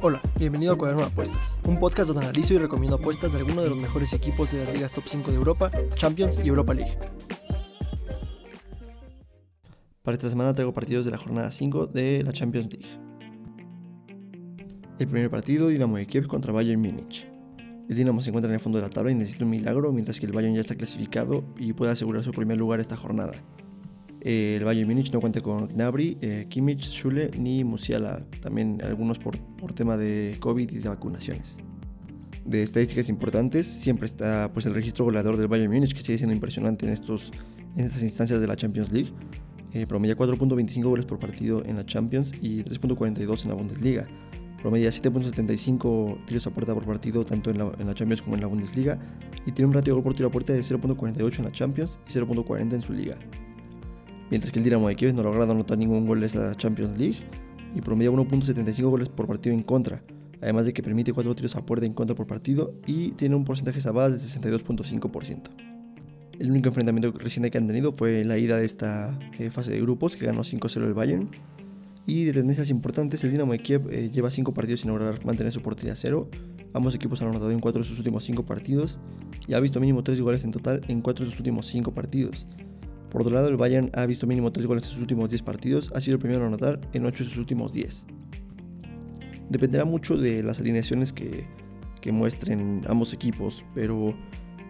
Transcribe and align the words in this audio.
Hola, 0.00 0.20
bienvenido 0.38 0.74
a 0.74 0.78
Cuaderno 0.78 1.02
de 1.02 1.08
Apuestas, 1.08 1.58
un 1.64 1.80
podcast 1.80 2.08
donde 2.08 2.24
analizo 2.24 2.54
y 2.54 2.58
recomiendo 2.58 2.98
apuestas 2.98 3.32
de 3.32 3.38
algunos 3.38 3.64
de 3.64 3.70
los 3.70 3.78
mejores 3.78 4.12
equipos 4.12 4.52
de 4.52 4.64
las 4.64 4.72
ligas 4.72 4.92
top 4.92 5.02
5 5.06 5.32
de 5.32 5.36
Europa, 5.36 5.72
Champions 5.94 6.38
y 6.44 6.46
Europa 6.46 6.72
League. 6.74 6.96
Para 10.02 10.16
esta 10.16 10.30
semana 10.30 10.54
traigo 10.54 10.72
partidos 10.72 11.04
de 11.04 11.10
la 11.10 11.18
jornada 11.18 11.50
5 11.50 11.88
de 11.88 12.22
la 12.22 12.32
Champions 12.32 12.72
League. 12.72 12.86
El 15.00 15.08
primer 15.08 15.30
partido, 15.30 15.66
Dinamo 15.66 15.96
de 15.96 16.06
Kiev 16.06 16.28
contra 16.28 16.52
Bayern 16.52 16.80
Múnich. 16.80 17.26
El 17.88 17.96
Dinamo 17.96 18.20
se 18.20 18.30
encuentra 18.30 18.50
en 18.50 18.54
el 18.54 18.60
fondo 18.60 18.78
de 18.78 18.82
la 18.82 18.90
tabla 18.90 19.10
y 19.10 19.16
necesita 19.16 19.44
un 19.44 19.50
milagro, 19.50 19.92
mientras 19.92 20.20
que 20.20 20.26
el 20.26 20.32
Bayern 20.32 20.54
ya 20.54 20.60
está 20.60 20.76
clasificado 20.76 21.42
y 21.58 21.72
puede 21.72 21.90
asegurar 21.90 22.22
su 22.22 22.30
primer 22.30 22.56
lugar 22.56 22.78
esta 22.78 22.96
jornada. 22.96 23.32
Eh, 24.22 24.56
el 24.58 24.64
Bayern 24.64 24.88
Múnich 24.88 25.10
no 25.12 25.20
cuenta 25.20 25.40
con 25.40 25.68
Gnabry, 25.68 26.18
eh, 26.20 26.46
Kimmich, 26.48 26.82
Schule 26.82 27.30
ni 27.38 27.64
Musiala, 27.64 28.26
también 28.40 28.80
algunos 28.82 29.18
por, 29.18 29.38
por, 29.56 29.72
tema 29.72 29.96
de 29.96 30.36
COVID 30.40 30.70
y 30.70 30.78
de 30.78 30.88
vacunaciones. 30.88 31.58
De 32.44 32.62
estadísticas 32.62 33.08
importantes, 33.08 33.66
siempre 33.66 34.06
está 34.06 34.50
pues, 34.52 34.66
el 34.66 34.74
registro 34.74 35.06
goleador 35.06 35.36
del 35.36 35.48
Bayern 35.48 35.72
Múnich, 35.72 35.94
que 35.94 36.00
sigue 36.00 36.18
siendo 36.18 36.34
impresionante 36.34 36.84
en, 36.86 36.92
estos, 36.92 37.30
en 37.76 37.86
estas 37.86 38.02
instancias 38.02 38.40
de 38.40 38.46
la 38.46 38.56
Champions 38.56 38.92
League. 38.92 39.10
Eh, 39.72 39.86
promedia 39.86 40.16
4.25 40.16 40.82
goles 40.82 41.06
por 41.06 41.18
partido 41.18 41.64
en 41.64 41.76
la 41.76 41.86
Champions 41.86 42.32
y 42.42 42.62
3.42 42.64 43.44
en 43.44 43.48
la 43.48 43.54
Bundesliga. 43.54 44.06
Promedia 44.60 44.90
7.75 44.90 46.26
tiros 46.26 46.46
a 46.46 46.50
puerta 46.50 46.74
por 46.74 46.84
partido 46.84 47.24
tanto 47.24 47.50
en 47.50 47.58
la, 47.58 47.72
en 47.78 47.86
la, 47.86 47.94
Champions 47.94 48.20
como 48.20 48.34
en 48.34 48.42
la 48.42 48.48
Bundesliga 48.48 48.98
y 49.46 49.52
tiene 49.52 49.68
un 49.68 49.74
ratio 49.74 49.94
de 49.94 49.94
gol 49.94 50.02
por 50.02 50.14
tiro 50.14 50.28
a 50.28 50.32
puerta 50.32 50.52
de 50.52 50.60
0.48 50.60 51.38
en 51.38 51.44
la 51.46 51.52
Champions 51.52 51.98
y 52.06 52.12
0.40 52.12 52.74
en 52.74 52.82
su 52.82 52.92
liga 52.92 53.16
mientras 54.30 54.52
que 54.52 54.58
el 54.58 54.64
Dinamo 54.64 54.88
de 54.88 54.96
Kiev 54.96 55.14
no 55.14 55.22
logrado 55.22 55.52
anotar 55.52 55.76
ningún 55.76 56.06
gol 56.06 56.18
en 56.18 56.24
esta 56.24 56.54
Champions 56.56 56.98
League 56.98 57.18
y 57.74 57.80
promedia 57.80 58.10
1.75 58.10 58.88
goles 58.88 59.08
por 59.08 59.26
partido 59.26 59.54
en 59.54 59.62
contra, 59.62 60.02
además 60.40 60.66
de 60.66 60.72
que 60.72 60.82
permite 60.82 61.12
4 61.12 61.34
tiros 61.34 61.56
a 61.56 61.66
puerta 61.66 61.86
en 61.86 61.92
contra 61.92 62.16
por 62.16 62.26
partido 62.26 62.74
y 62.86 63.12
tiene 63.12 63.36
un 63.36 63.44
porcentaje 63.44 63.80
salvadas 63.80 64.12
de 64.12 64.40
62.5%. 64.40 65.70
El 66.38 66.50
único 66.50 66.68
enfrentamiento 66.68 67.12
reciente 67.18 67.50
que 67.50 67.58
han 67.58 67.66
tenido 67.66 67.92
fue 67.92 68.24
la 68.24 68.38
ida 68.38 68.56
de 68.56 68.64
esta 68.64 69.18
eh, 69.38 69.50
fase 69.50 69.72
de 69.72 69.80
grupos, 69.82 70.16
que 70.16 70.24
ganó 70.24 70.40
5-0 70.40 70.86
el 70.86 70.94
Bayern. 70.94 71.28
Y 72.06 72.24
de 72.24 72.32
tendencias 72.32 72.70
importantes, 72.70 73.22
el 73.24 73.30
Dinamo 73.30 73.52
de 73.52 73.58
Kiev 73.58 73.90
eh, 73.92 74.08
lleva 74.10 74.30
5 74.30 74.54
partidos 74.54 74.80
sin 74.80 74.90
lograr 74.90 75.22
mantener 75.26 75.52
su 75.52 75.60
portería 75.60 75.94
cero. 75.94 76.30
Ambos 76.72 76.94
equipos 76.94 77.20
han 77.20 77.28
anotado 77.28 77.50
en 77.50 77.60
4 77.60 77.82
de 77.82 77.86
sus 77.86 77.98
últimos 77.98 78.24
5 78.24 78.46
partidos 78.46 79.00
y 79.46 79.52
ha 79.52 79.60
visto 79.60 79.80
mínimo 79.80 80.02
3 80.02 80.18
goles 80.22 80.42
en 80.44 80.52
total 80.52 80.80
en 80.88 81.02
4 81.02 81.26
de 81.26 81.30
sus 81.30 81.40
últimos 81.40 81.66
5 81.66 81.92
partidos. 81.92 82.46
Por 83.10 83.22
otro 83.22 83.34
lado, 83.34 83.48
el 83.48 83.56
Bayern 83.56 83.90
ha 83.94 84.06
visto 84.06 84.26
mínimo 84.26 84.52
3 84.52 84.66
goles 84.66 84.84
en 84.84 84.90
sus 84.90 85.00
últimos 85.00 85.30
10 85.30 85.42
partidos, 85.42 85.92
ha 85.94 86.00
sido 86.00 86.14
el 86.14 86.20
primero 86.20 86.44
a 86.44 86.46
anotar 86.46 86.80
en 86.92 87.04
8 87.04 87.24
de 87.24 87.30
sus 87.30 87.38
últimos 87.38 87.72
10. 87.72 88.06
Dependerá 89.48 89.84
mucho 89.84 90.16
de 90.16 90.42
las 90.42 90.60
alineaciones 90.60 91.12
que, 91.12 91.46
muestren 92.12 92.82
ambos 92.88 93.12
equipos, 93.12 93.64
pero 93.74 94.14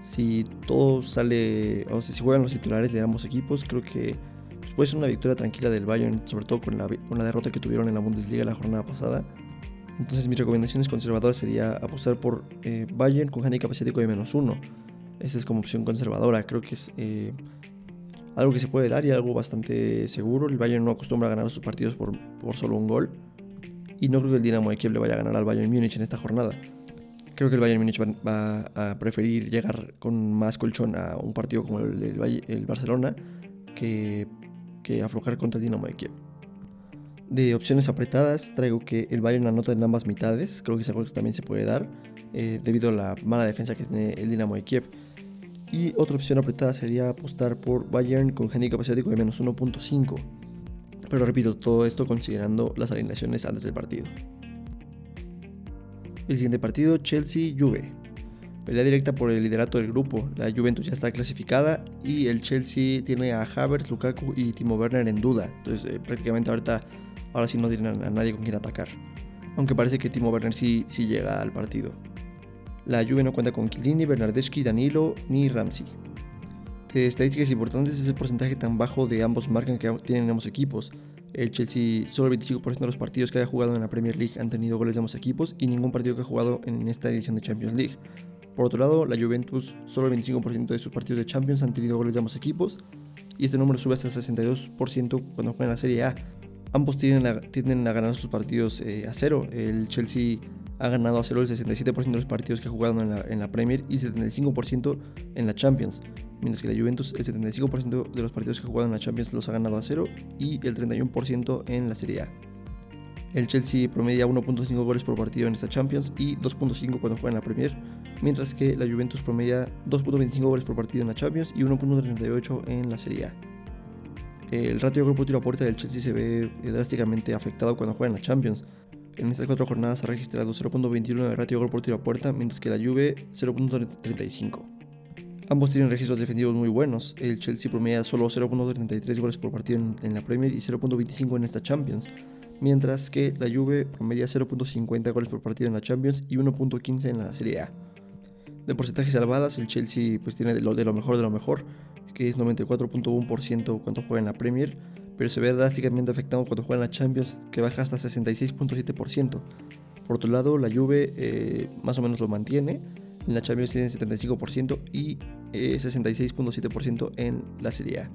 si 0.02 0.44
todo 0.66 1.00
sale, 1.00 1.86
o 1.91 2.02
sea, 2.02 2.14
si 2.14 2.22
juegan 2.22 2.42
los 2.42 2.52
titulares 2.52 2.92
de 2.92 3.00
ambos 3.00 3.24
equipos, 3.24 3.64
creo 3.64 3.82
que 3.82 4.16
puede 4.75 4.88
ser 4.88 4.98
una 4.98 5.06
victoria 5.06 5.36
tranquila 5.36 5.70
del 5.70 5.86
Bayern, 5.86 6.22
sobre 6.25 6.44
todo 6.44 6.60
con 6.60 6.77
la, 6.77 6.88
con 6.88 7.19
la 7.19 7.25
derrota 7.25 7.50
que 7.50 7.60
tuvieron 7.60 7.88
en 7.88 7.94
la 7.94 8.00
Bundesliga 8.00 8.44
la 8.44 8.54
jornada 8.54 8.84
pasada. 8.84 9.25
Entonces 10.00 10.28
mis 10.28 10.38
recomendaciones 10.38 10.88
conservadoras 10.88 11.36
sería 11.36 11.72
apostar 11.72 12.16
por 12.16 12.44
eh, 12.62 12.86
Bayern 12.91 13.30
con 13.30 13.44
handicap 13.44 13.70
asiático 13.70 14.00
de 14.00 14.08
menos 14.08 14.34
uno. 14.34 14.58
Esa 15.20 15.36
es 15.36 15.44
como 15.44 15.60
opción 15.60 15.84
conservadora. 15.84 16.42
Creo 16.44 16.62
que 16.62 16.75
es 16.75 16.91
eh, 16.97 17.34
algo 18.36 18.53
que 18.53 18.61
se 18.61 18.69
puede 18.69 18.89
dar 18.89 19.05
y 19.05 19.11
algo 19.11 19.34
bastante 19.34 20.09
seguro. 20.09 20.48
El 20.48 20.56
Bayern 20.56 20.84
no 20.84 20.92
acostumbra 20.92 21.28
a 21.28 21.31
ganar 21.31 21.50
sus 21.50 21.62
partidos 21.62 21.95
por, 21.95 22.19
por 22.39 22.56
solo 22.56 22.77
un 22.77 22.87
gol. 22.87 23.11
Y 24.00 24.09
no 24.09 24.19
creo 24.20 24.31
que 24.31 24.37
el 24.39 24.42
Dinamo 24.42 24.70
de 24.70 24.77
Kiev 24.77 24.92
le 24.92 24.98
vaya 24.98 25.14
a 25.14 25.19
ganar 25.19 25.37
al 25.37 25.45
Bayern 25.45 25.70
Múnich 25.70 25.97
en 25.97 26.03
esta 26.03 26.17
jornada. 26.17 26.53
Creo 27.34 27.50
que 27.50 27.56
el 27.56 27.60
Bayern 27.60 27.81
Múnich 27.81 28.00
va, 28.00 28.60
a 28.75 28.99
preferir 28.99 29.50
llegar 29.50 29.94
con 29.99 30.32
más 30.32 30.59
colchón 30.59 30.97
a 30.97 31.16
un 31.16 31.32
partido 31.32 31.62
como 31.65 31.81
el, 31.81 32.03
el, 32.03 32.66
Barcelona 32.66 33.15
que, 33.75 34.27
que, 34.83 35.03
aflojar 35.03 35.37
contra 35.37 35.59
el 35.59 35.65
Dinamo 35.65 35.87
de 35.87 35.94
Kiev. 35.94 36.12
De 37.28 37.54
opciones 37.54 37.88
apretadas, 37.88 38.54
traigo 38.54 38.81
que 38.81 39.06
el 39.10 39.21
Bayern 39.21 39.47
anota 39.47 39.72
en 39.72 39.83
ambas 39.83 40.06
mitades. 40.06 40.62
Creo 40.62 40.77
que 40.77 40.83
es 40.83 40.88
algo 40.88 41.04
que 41.04 41.10
también 41.10 41.34
se 41.34 41.43
puede 41.43 41.65
dar 41.65 41.88
eh, 42.33 42.60
debido 42.62 42.88
a 42.88 42.93
la 42.93 43.15
mala 43.25 43.47
defensa 43.47 43.75
que 43.75 43.84
tiene 43.84 44.15
el 44.15 44.31
Dinamo 44.31 44.54
de 44.54 44.65
Kiev. 44.65 44.84
Y 45.72 45.94
otra 45.97 46.16
opción 46.16 46.38
apretada 46.38 46.72
sería 46.72 47.10
apostar 47.10 47.56
por 47.56 47.91
Bayern 47.91 48.31
con 48.31 48.50
handicap 48.53 48.81
asiático 48.81 49.10
de 49.10 49.16
menos 49.16 49.41
1.5. 49.41 50.16
Pero 51.08 51.26
repito, 51.26 51.56
todo 51.56 51.86
esto 51.86 52.06
considerando 52.06 52.75
las 52.76 52.91
alineaciones 52.92 53.44
antes 53.47 53.62
del 53.62 53.72
partido. 53.72 54.06
El 56.28 56.36
siguiente 56.36 56.59
partido, 56.60 56.97
Chelsea-Juve. 56.98 57.91
Pelea 58.64 58.84
directa 58.84 59.12
por 59.12 59.32
el 59.32 59.42
liderato 59.42 59.78
del 59.78 59.88
grupo. 59.88 60.28
La 60.36 60.53
Juventus 60.53 60.86
ya 60.86 60.92
está 60.92 61.10
clasificada 61.10 61.84
y 62.04 62.28
el 62.28 62.41
Chelsea 62.41 63.03
tiene 63.03 63.32
a 63.32 63.42
Havertz, 63.42 63.91
Lukaku 63.91 64.34
y 64.36 64.53
Timo 64.53 64.76
Werner 64.76 65.09
en 65.09 65.20
duda. 65.20 65.50
Entonces 65.59 65.91
eh, 65.91 65.98
prácticamente 65.98 66.50
ahorita 66.50 66.82
ahora 67.32 67.48
sí 67.48 67.59
no 67.59 67.69
tienen 67.69 68.04
a, 68.04 68.10
nadie 68.10 68.32
con 68.32 68.42
quien 68.42 68.54
atacar. 68.54 68.86
Aunque 69.56 69.75
parece 69.75 69.98
que 69.98 70.09
Timo 70.09 70.28
Werner 70.30 70.54
sí, 70.54 70.84
sí 70.86 71.06
llega 71.06 71.41
al 71.41 71.53
partido. 71.53 71.91
La 72.91 73.05
Juve 73.05 73.23
no 73.23 73.33
cuenta 73.33 73.53
con 73.53 73.71
Chiellini, 73.71 74.05
Bernardeschi, 74.05 74.65
Danilo 74.65 75.15
ni 75.28 75.49
Ramsey. 75.49 75.87
De 76.93 77.06
estadísticas 77.06 77.49
importantes 77.53 78.01
es 78.01 78.09
el 78.09 78.17
porcentaje 78.17 78.56
tan 78.56 78.78
bajo 78.78 79.06
de 79.06 79.23
ambos 79.23 79.49
marcan 79.49 79.78
que 79.78 79.89
tienen 80.05 80.28
ambos 80.28 80.45
equipos. 80.47 80.91
El 81.33 81.53
Chelsea, 81.53 82.09
solo 82.09 82.33
el 82.33 82.41
25% 82.41 82.81
de 82.81 82.87
los 82.87 82.97
partidos 82.97 83.31
que 83.31 83.39
haya 83.39 83.47
jugado 83.47 83.77
en 83.77 83.81
la 83.81 83.89
Premier 83.89 84.17
League 84.17 84.41
han 84.41 84.51
tenido 84.51 84.77
goles 84.77 84.97
de 84.97 84.99
ambos 84.99 85.15
equipos 85.15 85.55
y 85.56 85.69
ningún 85.69 85.93
partido 85.93 86.17
que 86.17 86.23
ha 86.23 86.25
jugado 86.25 86.62
en 86.65 86.89
esta 86.89 87.09
edición 87.11 87.37
de 87.37 87.43
Champions 87.43 87.75
League. 87.75 87.97
Por 88.56 88.67
otro 88.67 88.81
lado, 88.81 89.07
la 89.07 89.17
Juventus, 89.17 89.77
solo 89.87 90.09
el 90.09 90.15
25% 90.15 90.67
de 90.67 90.78
sus 90.81 90.93
partidos 90.93 91.19
de 91.21 91.27
Champions 91.27 91.62
han 91.62 91.72
tenido 91.72 91.97
goles 91.97 92.15
de 92.15 92.19
ambos 92.19 92.34
equipos 92.34 92.81
y 93.39 93.45
este 93.45 93.57
número 93.57 93.78
sube 93.78 93.95
hasta 93.95 94.09
el 94.09 94.15
62% 94.15 95.34
cuando 95.37 95.53
juegan 95.53 95.69
la 95.69 95.77
Serie 95.77 96.03
A. 96.03 96.17
Ambos 96.72 96.97
tienden 96.97 97.87
a, 97.87 97.93
ganar 97.93 98.17
sus 98.17 98.31
partidos 98.31 98.81
eh, 98.81 99.07
a 99.09 99.12
cero. 99.12 99.47
El 99.53 99.87
Chelsea 99.87 100.39
ha 100.80 100.88
ganado 100.88 101.18
a 101.18 101.24
cero 101.24 101.42
el 101.42 101.48
67% 101.48 102.04
de 102.04 102.12
los 102.12 102.24
partidos 102.24 102.60
que 102.60 102.68
ha 102.68 102.70
jugado 102.70 103.00
en 103.02 103.10
la, 103.10 103.20
en 103.20 103.38
la 103.38 103.52
Premier 103.52 103.84
y 103.88 103.94
el 103.94 104.14
75% 104.14 104.98
en 105.34 105.46
la 105.46 105.54
Champions, 105.54 106.00
mientras 106.41 106.62
que 106.62 106.68
la 106.68 106.78
Juventus 106.78 107.14
el 107.16 107.24
75% 107.24 108.10
de 108.10 108.22
los 108.22 108.32
partidos 108.32 108.60
que 108.60 108.66
ha 108.66 108.70
jugado 108.70 108.86
en 108.86 108.92
la 108.92 108.98
Champions 108.98 109.32
los 109.32 109.48
ha 109.48 109.52
ganado 109.52 109.76
a 109.76 109.82
cero 109.82 110.06
y 110.38 110.54
el 110.66 110.74
31% 110.74 111.68
en 111.68 111.88
la 111.88 111.94
Serie 111.94 112.22
A. 112.22 112.32
El 113.34 113.46
Chelsea 113.46 113.88
promedia 113.88 114.26
1.5 114.26 114.82
goles 114.82 115.04
por 115.04 115.16
partido 115.16 115.46
en 115.46 115.54
esta 115.54 115.68
Champions 115.68 116.12
y 116.18 116.36
2.5 116.36 116.98
cuando 117.00 117.16
juega 117.20 117.28
en 117.28 117.34
la 117.34 117.41
Premier, 117.41 117.76
mientras 118.22 118.54
que 118.54 118.76
la 118.76 118.86
Juventus 118.86 119.22
promedia 119.22 119.68
2.25 119.88 120.41
goles 120.41 120.64
por 120.64 120.74
partido 120.74 121.02
en 121.02 121.08
la 121.08 121.14
Champions 121.14 121.52
y 121.54 121.60
1.38 121.60 122.68
en 122.68 122.91
la 122.91 122.98
Serie 122.98 123.26
A. 123.26 123.34
El 124.50 124.80
ratio 124.80 125.02
de 125.02 125.06
grupo 125.06 125.24
tiro 125.24 125.38
a 125.38 125.41
puerta 125.41 125.64
del 125.64 125.76
Chelsea 125.76 126.00
se 126.00 126.12
ve 126.12 126.50
drásticamente 126.64 127.34
afectado 127.34 127.76
cuando 127.76 127.94
juega 127.94 128.08
en 128.08 128.14
la 128.14 128.20
Champions, 128.20 128.64
en 129.20 129.31
estas 129.31 129.47
cuatro 129.47 129.66
jornadas 129.66 130.03
ha 130.03 130.06
registrado 130.06 130.53
0.21 130.53 131.28
de 131.28 131.36
ratio 131.36 131.58
gol 131.58 131.69
por 131.69 131.82
tiro 131.82 131.97
a 131.97 132.03
puerta, 132.03 132.32
mientras 132.32 132.58
que 132.58 132.70
la 132.70 132.78
Juve 132.78 133.14
0.35. 133.32 134.62
Ambos 135.50 135.70
tienen 135.70 135.91
registros 135.91 136.19
defensivos 136.19 136.54
muy 136.54 136.69
buenos. 136.69 137.14
El 137.19 137.38
Chelsea 137.38 137.70
promedia 137.70 138.03
solo 138.04 138.26
0.33 138.26 139.20
goles 139.20 139.36
por 139.36 139.50
partido 139.50 139.80
en, 140.03 140.14
la 140.14 140.22
Premier 140.22 140.53
y 140.53 140.59
0.25 140.59 141.36
en 141.36 141.44
esta 141.44 141.62
Champions, 141.62 142.09
mientras 142.60 143.10
que 143.10 143.34
la 143.38 143.48
Juve 143.53 143.84
promedia 143.84 144.25
0.50 144.25 145.12
goles 145.12 145.28
por 145.28 145.42
partido 145.42 145.69
en 145.69 145.75
la 145.75 145.80
Champions 145.80 146.25
y 146.28 146.36
1.15 146.36 147.10
en 147.10 147.19
la 147.19 147.32
Serie 147.32 147.60
A. 147.60 147.72
De 148.66 148.75
porcentajes 148.75 149.12
salvadas, 149.12 149.59
el 149.59 149.66
Chelsea 149.66 150.19
pues 150.22 150.36
tiene 150.36 150.54
de 150.54 150.60
lo, 150.60 150.75
de 150.75 150.84
lo 150.84 150.94
mejor 150.94 151.16
de 151.16 151.22
lo 151.22 151.30
mejor, 151.30 151.64
que 152.14 152.28
es 152.28 152.38
94.1% 152.38 153.82
cuando 153.82 154.03
juega 154.03 154.19
en 154.20 154.26
la 154.26 154.34
Premier 154.34 154.78
pero 155.21 155.28
se 155.28 155.39
ve 155.39 155.53
drásticamente 155.53 156.11
afectado 156.11 156.47
cuando 156.47 156.63
juega 156.63 156.83
en 156.83 156.89
la 156.89 156.91
Champions, 156.91 157.37
que 157.53 157.61
baja 157.61 157.83
hasta 157.83 157.99
66.7%. 157.99 159.43
Por 160.07 160.17
otro 160.17 160.31
lado, 160.31 160.57
la 160.57 160.72
Juve 160.72 161.13
eh, 161.15 161.69
más 161.83 161.99
o 161.99 162.03
menos 162.03 162.21
lo 162.21 162.27
mantiene, 162.27 162.81
en 163.28 163.34
la 163.34 163.43
Champions 163.43 163.72
tiene 163.72 163.91
75% 163.91 164.78
y 164.95 165.19
66.7% 165.53 167.11
eh, 167.11 167.27
en 167.27 167.45
la 167.61 167.71
Serie 167.71 168.01
A. 168.01 168.11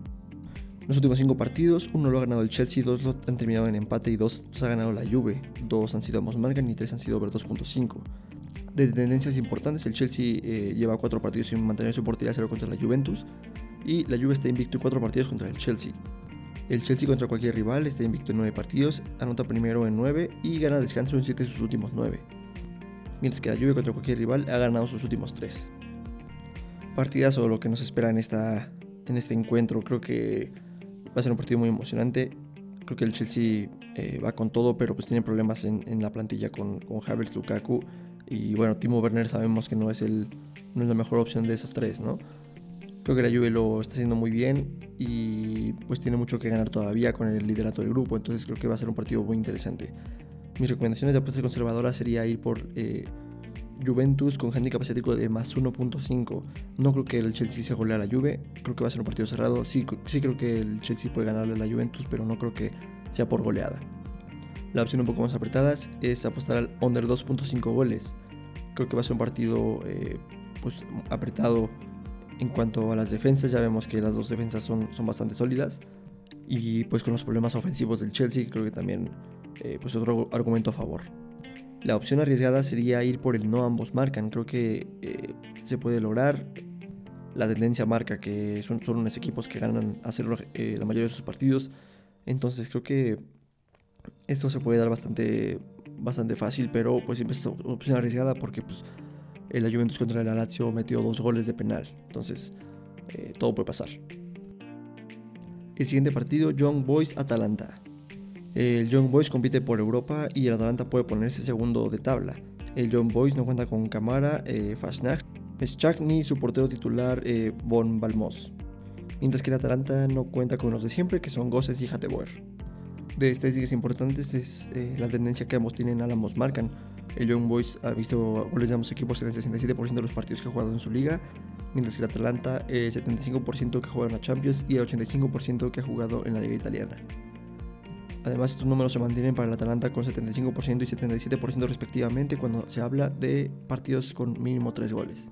Los 0.88 0.98
últimos 0.98 1.19
5 1.19 1.38
partidos, 1.38 1.92
uno 1.94 2.10
lo 2.10 2.18
ha 2.18 2.22
ganado 2.22 2.42
el 2.42 2.50
Chelsea, 2.50 2.84
dos 2.84 3.04
lo 3.04 3.16
han 3.28 3.38
terminado 3.38 3.68
en 3.68 3.75
empate 3.75 4.10
y 4.10 4.16
dos 4.16 4.44
los 4.52 4.63
ha 4.63 4.69
ganado 4.69 4.92
la 4.92 5.07
Juve. 5.07 5.44
Dos 5.66 5.94
han 5.94 6.02
sido 6.02 6.18
ambos 6.18 6.40
marcan 6.40 6.68
y 6.72 6.74
tres 6.74 6.92
han 6.92 6.98
sido 6.98 7.18
over 7.18 7.30
2.5. 7.30 7.98
De 8.74 8.88
tendencias 8.88 9.38
importantes, 9.38 9.86
el 9.86 9.94
Chelsea 9.94 10.40
eh, 10.42 10.74
lleva 10.75 10.98
4 10.98 11.22
partidos 11.22 11.50
sin 11.50 11.63
mantener 11.63 11.94
su 11.94 12.04
portería 12.04 12.34
cero 12.34 12.50
contra 12.50 12.68
la 12.68 12.75
Juventus 12.75 13.28
y 13.86 14.06
la 14.06 14.18
Juve 14.18 14.34
está 14.34 14.50
invicto 14.50 14.80
en 14.80 14.81
4 14.81 15.00
partidos 15.00 15.28
contra 15.28 15.48
el 15.48 15.56
Chelsea. 15.56 15.94
El 16.67 16.81
Chelsea 16.81 17.07
contra 17.07 17.27
cualquier 17.27 17.53
rival 17.53 17.85
está 17.85 18.03
invicto 18.03 18.31
en 18.31 18.39
9 18.39 18.51
partidos, 18.51 19.03
anota 19.19 19.44
primero 19.44 19.85
en 19.85 19.95
9 19.95 20.29
y 20.41 20.59
gana 20.59 20.79
descanso 20.79 21.15
en 21.15 21.23
7 21.23 21.44
de 21.44 21.50
sus 21.50 21.62
últimos 21.62 21.91
9. 21.94 22.19
Mientras 23.21 23.39
que 23.39 23.50
la 23.50 23.56
Juve 23.56 23.75
contra 23.75 23.94
cualquier 23.94 24.17
rival 24.17 24.50
ha 24.50 24.57
ganado 24.57 24.88
sus 24.88 25.03
últimos 25.03 25.33
3. 25.35 25.69
Partidazo 26.95 27.47
lo 27.47 27.59
que 27.59 27.69
nos 27.69 27.81
espera 27.81 28.09
en, 28.09 28.17
esta, 28.17 28.71
en 29.06 29.17
este 29.17 29.35
encuentro. 29.35 29.81
Creo 29.81 30.01
que 30.01 30.51
va 31.07 31.19
a 31.19 31.21
ser 31.21 31.31
un 31.31 31.38
partido 31.38 31.59
muy 31.59 31.69
emocionante. 31.69 32.31
Creo 32.85 32.97
que 32.97 33.06
el 33.06 33.13
Chelsea 33.13 33.69
eh, 33.95 34.19
va 34.23 34.33
con 34.33 34.50
todo, 34.50 34.75
pero 34.77 34.95
pues 34.95 35.06
tiene 35.06 35.21
problemas 35.21 35.65
en, 35.65 36.01
la 36.01 36.11
plantilla 36.11 36.50
con, 36.50 36.79
con 36.79 37.00
Havertz, 37.06 37.35
Lukaku. 37.35 37.81
Y 38.27 38.56
bueno, 38.56 38.77
Timo 38.77 39.00
Werner 39.00 39.27
sabemos 39.27 39.69
que 39.69 39.75
no 39.75 39.91
es, 39.91 40.01
el, 40.01 40.29
no 40.73 40.81
es 40.81 40.89
la 40.89 40.95
mejor 40.95 41.19
opción 41.19 41.45
de 41.45 41.53
esas 41.53 41.73
tres, 41.73 42.00
¿no? 42.00 42.18
Creo 43.06 43.16
que 43.16 43.22
la 43.22 43.30
Juve 43.30 43.52
lo 43.52 43.81
está 43.81 43.94
haciendo 43.94 44.16
muy 44.16 44.31
bien 44.31 44.80
y 44.98 45.74
pues 45.74 46.00
tiene 46.00 46.18
mucho 46.18 46.40
que 46.40 46.50
ganar 46.50 46.72
todavía 46.72 47.13
con 47.13 47.28
el 47.28 47.46
liderato 47.46 47.84
del 47.84 47.92
grupo, 47.92 48.18
entonces 48.18 48.48
creo 48.48 48.57
que 48.57 48.68
va 48.68 48.74
a 48.74 48.78
ser 48.80 48.90
un 48.90 48.96
partido 48.96 49.24
muy 49.24 49.38
interesante. 49.38 49.94
Mis 50.60 50.72
recomendaciones 50.72 51.13
de 51.13 51.19
apuestas 51.19 51.44
conservadoras 51.44 51.96
sería 51.96 52.25
ir 52.25 52.42
por 52.42 52.68
eh, 52.74 53.06
Juventus 53.86 54.40
con 54.40 54.52
handicap 54.52 54.81
asiático 54.81 55.16
de 55.16 55.30
más 55.30 55.56
1.5. 55.56 56.42
No 56.80 56.94
creo 56.94 57.06
que 57.06 57.19
el 57.19 57.31
Chelsea 57.31 57.63
se 57.63 57.75
golee 57.75 57.94
a 57.94 58.00
la 58.00 58.07
Juve, 58.07 58.40
creo 58.63 58.75
que 58.75 58.84
va 58.84 58.88
a 58.88 58.92
ser 58.92 59.02
un 59.02 59.06
partido 59.06 59.28
cerrado. 59.28 59.63
Sí, 59.66 59.86
sí 60.07 60.19
creo 60.19 60.36
que 60.36 60.57
el 60.57 60.81
Chelsea 60.81 61.13
puede 61.13 61.28
ganarle 61.28 61.54
a 61.54 61.57
la 61.57 61.72
Juventus, 61.72 62.07
pero 62.10 62.25
no 62.25 62.40
creo 62.40 62.56
que 62.56 62.72
sea 63.12 63.30
por 63.30 63.44
goleada. 63.44 63.80
La 64.74 64.81
opción 64.81 65.02
un 65.02 65.06
poco 65.06 65.22
más 65.22 65.36
apretada 65.36 65.75
es 66.02 66.25
apostar 66.25 66.57
al 66.57 66.75
under 66.81 67.06
2.5 67.06 67.72
goles. 67.72 68.16
Creo 68.74 68.90
que 68.90 68.96
va 68.96 69.02
a 69.02 69.04
ser 69.04 69.12
un 69.12 69.19
partido 69.19 69.81
eh, 69.86 70.18
pues, 70.63 70.88
apretado 71.12 71.69
en 72.39 72.49
cuanto 72.49 72.91
a 72.91 72.95
las 72.95 73.11
defensas, 73.11 73.51
ya 73.51 73.61
vemos 73.61 73.87
que 73.87 74.01
las 74.01 74.15
dos 74.15 74.29
defensas 74.29 74.63
son, 74.63 74.93
son 74.93 75.05
bastante 75.05 75.35
sólidas. 75.35 75.79
Y 76.47 76.83
pues 76.85 77.03
con 77.03 77.13
los 77.13 77.23
problemas 77.23 77.55
ofensivos 77.55 77.99
del 77.99 78.11
Chelsea, 78.11 78.45
creo 78.49 78.63
que 78.63 78.71
también 78.71 79.09
eh, 79.61 79.79
pues 79.81 79.95
otro 79.95 80.29
argumento 80.31 80.69
a 80.69 80.73
favor. 80.73 81.01
La 81.81 81.95
opción 81.95 82.19
arriesgada 82.19 82.63
sería 82.63 83.03
ir 83.03 83.19
por 83.19 83.35
el 83.35 83.49
no 83.49 83.63
ambos 83.63 83.93
marcan. 83.93 84.29
Creo 84.29 84.45
que 84.45 84.87
eh, 85.01 85.33
se 85.63 85.77
puede 85.77 86.01
lograr. 86.01 86.47
La 87.35 87.47
tendencia 87.47 87.85
marca 87.85 88.19
que 88.19 88.63
son, 88.63 88.81
son 88.81 88.97
unos 88.97 89.17
equipos 89.17 89.47
que 89.47 89.59
ganan 89.59 89.99
hacer 90.03 90.25
eh, 90.53 90.77
la 90.79 90.85
mayoría 90.85 91.07
de 91.07 91.13
sus 91.13 91.21
partidos. 91.21 91.69
Entonces 92.25 92.69
creo 92.69 92.81
que 92.81 93.19
esto 94.27 94.49
se 94.49 94.59
puede 94.59 94.79
dar 94.79 94.89
bastante, 94.89 95.59
bastante 95.97 96.35
fácil, 96.35 96.69
pero 96.71 97.03
pues 97.05 97.17
siempre 97.17 97.37
es 97.37 97.45
opción 97.45 97.97
arriesgada 97.97 98.35
porque 98.35 98.61
pues 98.61 98.83
la 99.50 99.71
Juventus 99.71 99.97
contra 99.97 100.21
el 100.21 100.27
Lazio 100.27 100.71
metió 100.71 101.01
dos 101.01 101.21
goles 101.21 101.47
de 101.47 101.53
penal. 101.53 101.88
Entonces, 102.07 102.53
eh, 103.09 103.33
todo 103.38 103.56
puede 103.56 103.68
pasar. 103.68 103.89
El 105.75 105.86
siguiente 105.86 106.12
partido, 106.12 106.51
Young 106.51 106.86
Boys 106.86 107.18
Atalanta. 107.18 107.81
El 108.53 108.88
Young 108.89 109.12
Boys 109.12 109.30
compite 109.30 109.59
por 109.59 109.80
Europa 109.80 110.30
y 110.33 110.47
el 110.47 110.53
Atalanta 110.53 110.89
puede 110.89 111.03
ponerse 111.03 111.42
segundo 111.42 111.89
de 111.89 111.97
tabla. 111.97 112.36
El 112.75 112.89
Young 112.89 113.12
Boys 113.12 113.36
no 113.36 113.44
cuenta 113.45 113.65
con 113.65 113.88
Camara, 113.88 114.44
eh, 114.45 114.75
Fasnacht, 114.80 115.25
Schach 115.62 116.00
ni 116.00 116.24
su 116.24 116.38
portero 116.38 116.68
titular 116.68 117.21
eh, 117.25 117.51
Von 117.63 118.00
Balmos. 118.00 118.53
Mientras 119.19 119.42
que 119.42 119.50
el 119.50 119.56
Atalanta 119.56 120.07
no 120.07 120.25
cuenta 120.25 120.57
con 120.57 120.71
los 120.71 120.83
de 120.83 120.89
siempre, 120.89 121.21
que 121.21 121.30
son 121.30 121.50
Gosses 121.50 121.81
y 121.81 121.88
Hateboer. 121.88 122.44
De 123.18 123.31
estadísticas 123.31 123.71
importantes 123.71 124.33
es 124.33 124.68
eh, 124.74 124.95
la 124.97 125.07
tendencia 125.07 125.47
que 125.47 125.56
ambos 125.56 125.74
tienen 125.74 126.01
a 126.01 126.06
ambos 126.06 126.36
marcan 126.36 126.69
el 127.15 127.27
Young 127.27 127.47
Boys 127.47 127.79
ha 127.83 127.91
visto 127.91 128.50
goles 128.51 128.69
de 128.69 128.75
ambos 128.75 128.91
equipos 128.91 129.21
en 129.21 129.29
el 129.29 129.33
67% 129.33 129.94
de 129.94 130.01
los 130.01 130.13
partidos 130.13 130.41
que 130.41 130.50
ha 130.50 130.51
jugado 130.51 130.71
en 130.71 130.79
su 130.79 130.91
liga, 130.91 131.19
mientras 131.73 131.97
que 131.97 132.03
el 132.03 132.09
Atalanta 132.09 132.65
el 132.67 132.91
75% 132.91 133.81
que 133.81 133.89
juega 133.89 134.07
en 134.07 134.13
la 134.13 134.21
Champions 134.21 134.65
y 134.67 134.77
el 134.77 134.88
85% 134.88 135.71
que 135.71 135.79
ha 135.79 135.83
jugado 135.83 136.25
en 136.25 136.33
la 136.33 136.41
liga 136.41 136.56
italiana. 136.56 136.97
Además, 138.23 138.51
estos 138.51 138.65
números 138.65 138.91
se 138.91 138.97
mantienen 138.97 139.35
para 139.35 139.47
el 139.47 139.53
Atalanta 139.53 139.94
con 139.94 140.03
75% 140.03 140.81
y 140.81 140.85
77% 140.85 141.67
respectivamente 141.67 142.38
cuando 142.38 142.65
se 142.67 142.81
habla 142.81 143.09
de 143.09 143.51
partidos 143.68 144.13
con 144.13 144.41
mínimo 144.41 144.73
3 144.73 144.94
goles. 144.94 145.31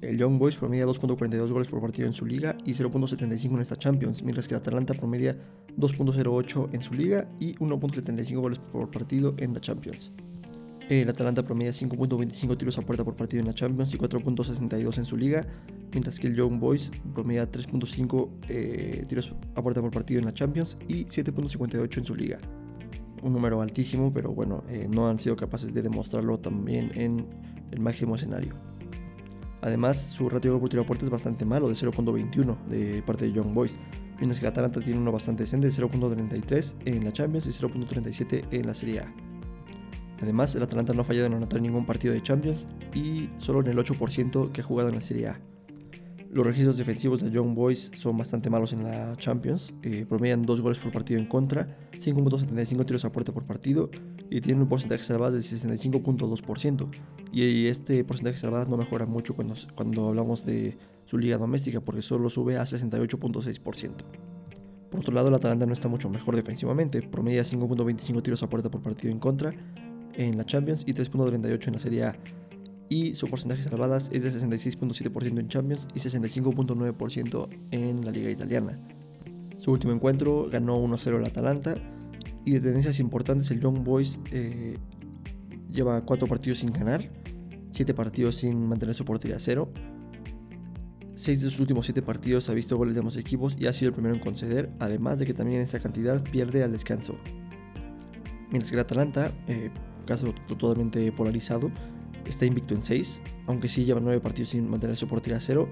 El 0.00 0.16
Young 0.16 0.38
Boys 0.38 0.56
promedia 0.56 0.86
2.42 0.86 1.50
goles 1.50 1.68
por 1.68 1.80
partido 1.80 2.06
en 2.06 2.14
su 2.14 2.24
liga 2.24 2.56
y 2.64 2.72
0.75 2.72 3.54
en 3.54 3.60
esta 3.60 3.76
Champions, 3.76 4.22
mientras 4.22 4.46
que 4.46 4.54
el 4.54 4.60
Atalanta 4.60 4.94
promedia 4.94 5.36
2.08 5.76 6.70
en 6.72 6.82
su 6.82 6.94
liga 6.94 7.28
y 7.40 7.56
1.75 7.56 8.40
goles 8.40 8.58
por 8.58 8.90
partido 8.90 9.34
en 9.38 9.52
la 9.52 9.60
Champions. 9.60 10.12
El 10.88 11.06
Atalanta 11.10 11.44
promedia 11.44 11.70
5.25 11.70 12.56
tiros 12.56 12.78
a 12.78 12.82
puerta 12.82 13.04
por 13.04 13.14
partido 13.14 13.40
en 13.40 13.46
la 13.46 13.52
Champions 13.52 13.92
y 13.92 13.98
4.62 13.98 14.96
en 14.96 15.04
su 15.04 15.18
liga, 15.18 15.46
mientras 15.92 16.18
que 16.18 16.28
el 16.28 16.34
Young 16.34 16.58
Boys 16.58 16.90
promedia 17.12 17.50
3.5 17.50 18.30
eh, 18.48 19.04
tiros 19.06 19.34
a 19.54 19.62
puerta 19.62 19.82
por 19.82 19.90
partido 19.90 20.18
en 20.18 20.24
la 20.24 20.32
Champions 20.32 20.78
y 20.88 21.04
7.58 21.04 21.98
en 21.98 22.04
su 22.06 22.14
liga. 22.14 22.38
Un 23.22 23.34
número 23.34 23.60
altísimo, 23.60 24.14
pero 24.14 24.32
bueno, 24.32 24.64
eh, 24.70 24.88
no 24.90 25.08
han 25.08 25.18
sido 25.18 25.36
capaces 25.36 25.74
de 25.74 25.82
demostrarlo 25.82 26.38
también 26.38 26.90
en 26.94 27.26
el 27.70 27.80
máximo 27.80 28.16
escenario. 28.16 28.54
Además, 29.60 29.98
su 29.98 30.30
ratio 30.30 30.58
por 30.58 30.70
tiro 30.70 30.82
a 30.82 30.86
puerta 30.86 31.04
es 31.04 31.10
bastante 31.10 31.44
malo, 31.44 31.68
de 31.68 31.74
0.21 31.74 32.64
de 32.64 33.02
parte 33.02 33.26
de 33.26 33.32
Young 33.32 33.52
Boys, 33.52 33.76
mientras 34.16 34.40
que 34.40 34.46
el 34.46 34.52
Atalanta 34.52 34.80
tiene 34.80 35.00
uno 35.00 35.12
bastante 35.12 35.42
decente 35.42 35.66
de 35.66 35.72
0.33 35.74 36.76
en 36.86 37.04
la 37.04 37.12
Champions 37.12 37.46
y 37.46 37.50
0.37 37.50 38.44
en 38.52 38.66
la 38.66 38.72
Serie 38.72 39.00
A. 39.00 39.37
Además, 40.20 40.54
el 40.54 40.62
Atalanta 40.62 40.92
no 40.92 41.02
ha 41.02 41.04
fallado 41.04 41.26
en 41.26 41.34
anotar 41.34 41.60
ningún 41.60 41.86
partido 41.86 42.12
de 42.12 42.22
Champions 42.22 42.66
y 42.94 43.30
solo 43.38 43.60
en 43.60 43.68
el 43.68 43.78
8% 43.78 44.52
que 44.52 44.60
ha 44.60 44.64
jugado 44.64 44.88
en 44.88 44.96
la 44.96 45.00
Serie 45.00 45.28
A. 45.28 45.40
Los 46.30 46.44
registros 46.44 46.76
defensivos 46.76 47.22
de 47.22 47.30
Young 47.30 47.54
Boys 47.54 47.90
son 47.94 48.18
bastante 48.18 48.50
malos 48.50 48.74
en 48.74 48.84
la 48.84 49.16
Champions, 49.16 49.72
eh, 49.82 50.04
promedian 50.06 50.42
2 50.42 50.60
goles 50.60 50.78
por 50.78 50.92
partido 50.92 51.18
en 51.18 51.26
contra, 51.26 51.78
5.75 51.92 52.84
tiros 52.84 53.04
a 53.06 53.12
puerta 53.12 53.32
por 53.32 53.44
partido 53.44 53.88
y 54.28 54.42
tienen 54.42 54.62
un 54.62 54.68
porcentaje 54.68 55.00
de 55.00 55.06
salvadas 55.06 55.34
de 55.34 55.40
65.2%. 55.40 56.86
Y 57.32 57.66
este 57.66 58.04
porcentaje 58.04 58.34
de 58.34 58.40
salvadas 58.40 58.68
no 58.68 58.76
mejora 58.76 59.06
mucho 59.06 59.34
cuando, 59.34 59.54
cuando 59.74 60.08
hablamos 60.08 60.44
de 60.44 60.76
su 61.06 61.16
liga 61.16 61.38
doméstica 61.38 61.80
porque 61.80 62.02
solo 62.02 62.28
sube 62.28 62.58
a 62.58 62.62
68.6%. 62.62 63.92
Por 64.90 65.00
otro 65.00 65.14
lado, 65.14 65.28
el 65.28 65.34
Atalanta 65.34 65.64
no 65.64 65.72
está 65.72 65.88
mucho 65.88 66.10
mejor 66.10 66.36
defensivamente, 66.36 67.00
promedia 67.02 67.42
5.25 67.42 68.22
tiros 68.22 68.42
a 68.42 68.50
puerta 68.50 68.70
por 68.70 68.82
partido 68.82 69.12
en 69.12 69.18
contra 69.18 69.54
en 70.18 70.36
la 70.36 70.44
Champions 70.44 70.82
y 70.86 70.92
3.38 70.92 71.68
en 71.68 71.72
la 71.72 71.78
Serie 71.78 72.04
A. 72.04 72.16
Y 72.90 73.14
su 73.14 73.28
porcentaje 73.28 73.62
de 73.62 73.70
salvadas 73.70 74.10
es 74.12 74.22
de 74.22 74.32
66.7% 74.32 75.38
en 75.38 75.48
Champions 75.48 75.88
y 75.94 76.00
65.9% 76.00 77.48
en 77.70 78.04
la 78.04 78.10
Liga 78.10 78.30
Italiana. 78.30 78.78
Su 79.58 79.72
último 79.72 79.92
encuentro 79.92 80.48
ganó 80.50 80.82
1-0 80.82 81.18
el 81.18 81.24
Atalanta 81.24 81.76
y 82.44 82.52
de 82.52 82.60
tendencias 82.60 82.98
importantes 83.00 83.50
el 83.50 83.60
Young 83.60 83.84
Boys 83.84 84.18
eh, 84.32 84.78
lleva 85.70 86.04
4 86.04 86.26
partidos 86.26 86.58
sin 86.58 86.72
ganar, 86.72 87.08
7 87.70 87.94
partidos 87.94 88.36
sin 88.36 88.66
mantener 88.66 88.94
su 88.94 89.04
portería 89.04 89.36
a 89.36 89.40
cero. 89.40 89.72
6 91.14 91.42
de 91.42 91.50
sus 91.50 91.60
últimos 91.60 91.86
7 91.86 92.00
partidos 92.02 92.48
ha 92.48 92.54
visto 92.54 92.76
goles 92.76 92.94
de 92.94 93.00
ambos 93.00 93.16
equipos 93.16 93.56
y 93.58 93.66
ha 93.66 93.72
sido 93.72 93.88
el 93.88 93.94
primero 93.94 94.14
en 94.14 94.20
conceder, 94.20 94.70
además 94.78 95.18
de 95.18 95.26
que 95.26 95.34
también 95.34 95.58
en 95.58 95.64
esta 95.64 95.80
cantidad 95.80 96.22
pierde 96.22 96.62
al 96.62 96.72
descanso. 96.72 97.18
Mientras 98.50 98.70
que 98.70 98.76
el 98.76 98.80
Atalanta 98.80 99.32
eh, 99.46 99.70
caso 100.08 100.34
totalmente 100.48 101.12
polarizado. 101.12 101.70
Está 102.24 102.46
invicto 102.46 102.74
en 102.74 102.82
6, 102.82 103.20
aunque 103.46 103.68
sí 103.68 103.84
lleva 103.84 104.00
9 104.00 104.20
partidos 104.20 104.50
sin 104.50 104.68
mantener 104.68 104.96
su 104.96 105.06
portería 105.06 105.36
a 105.36 105.40
cero. 105.40 105.68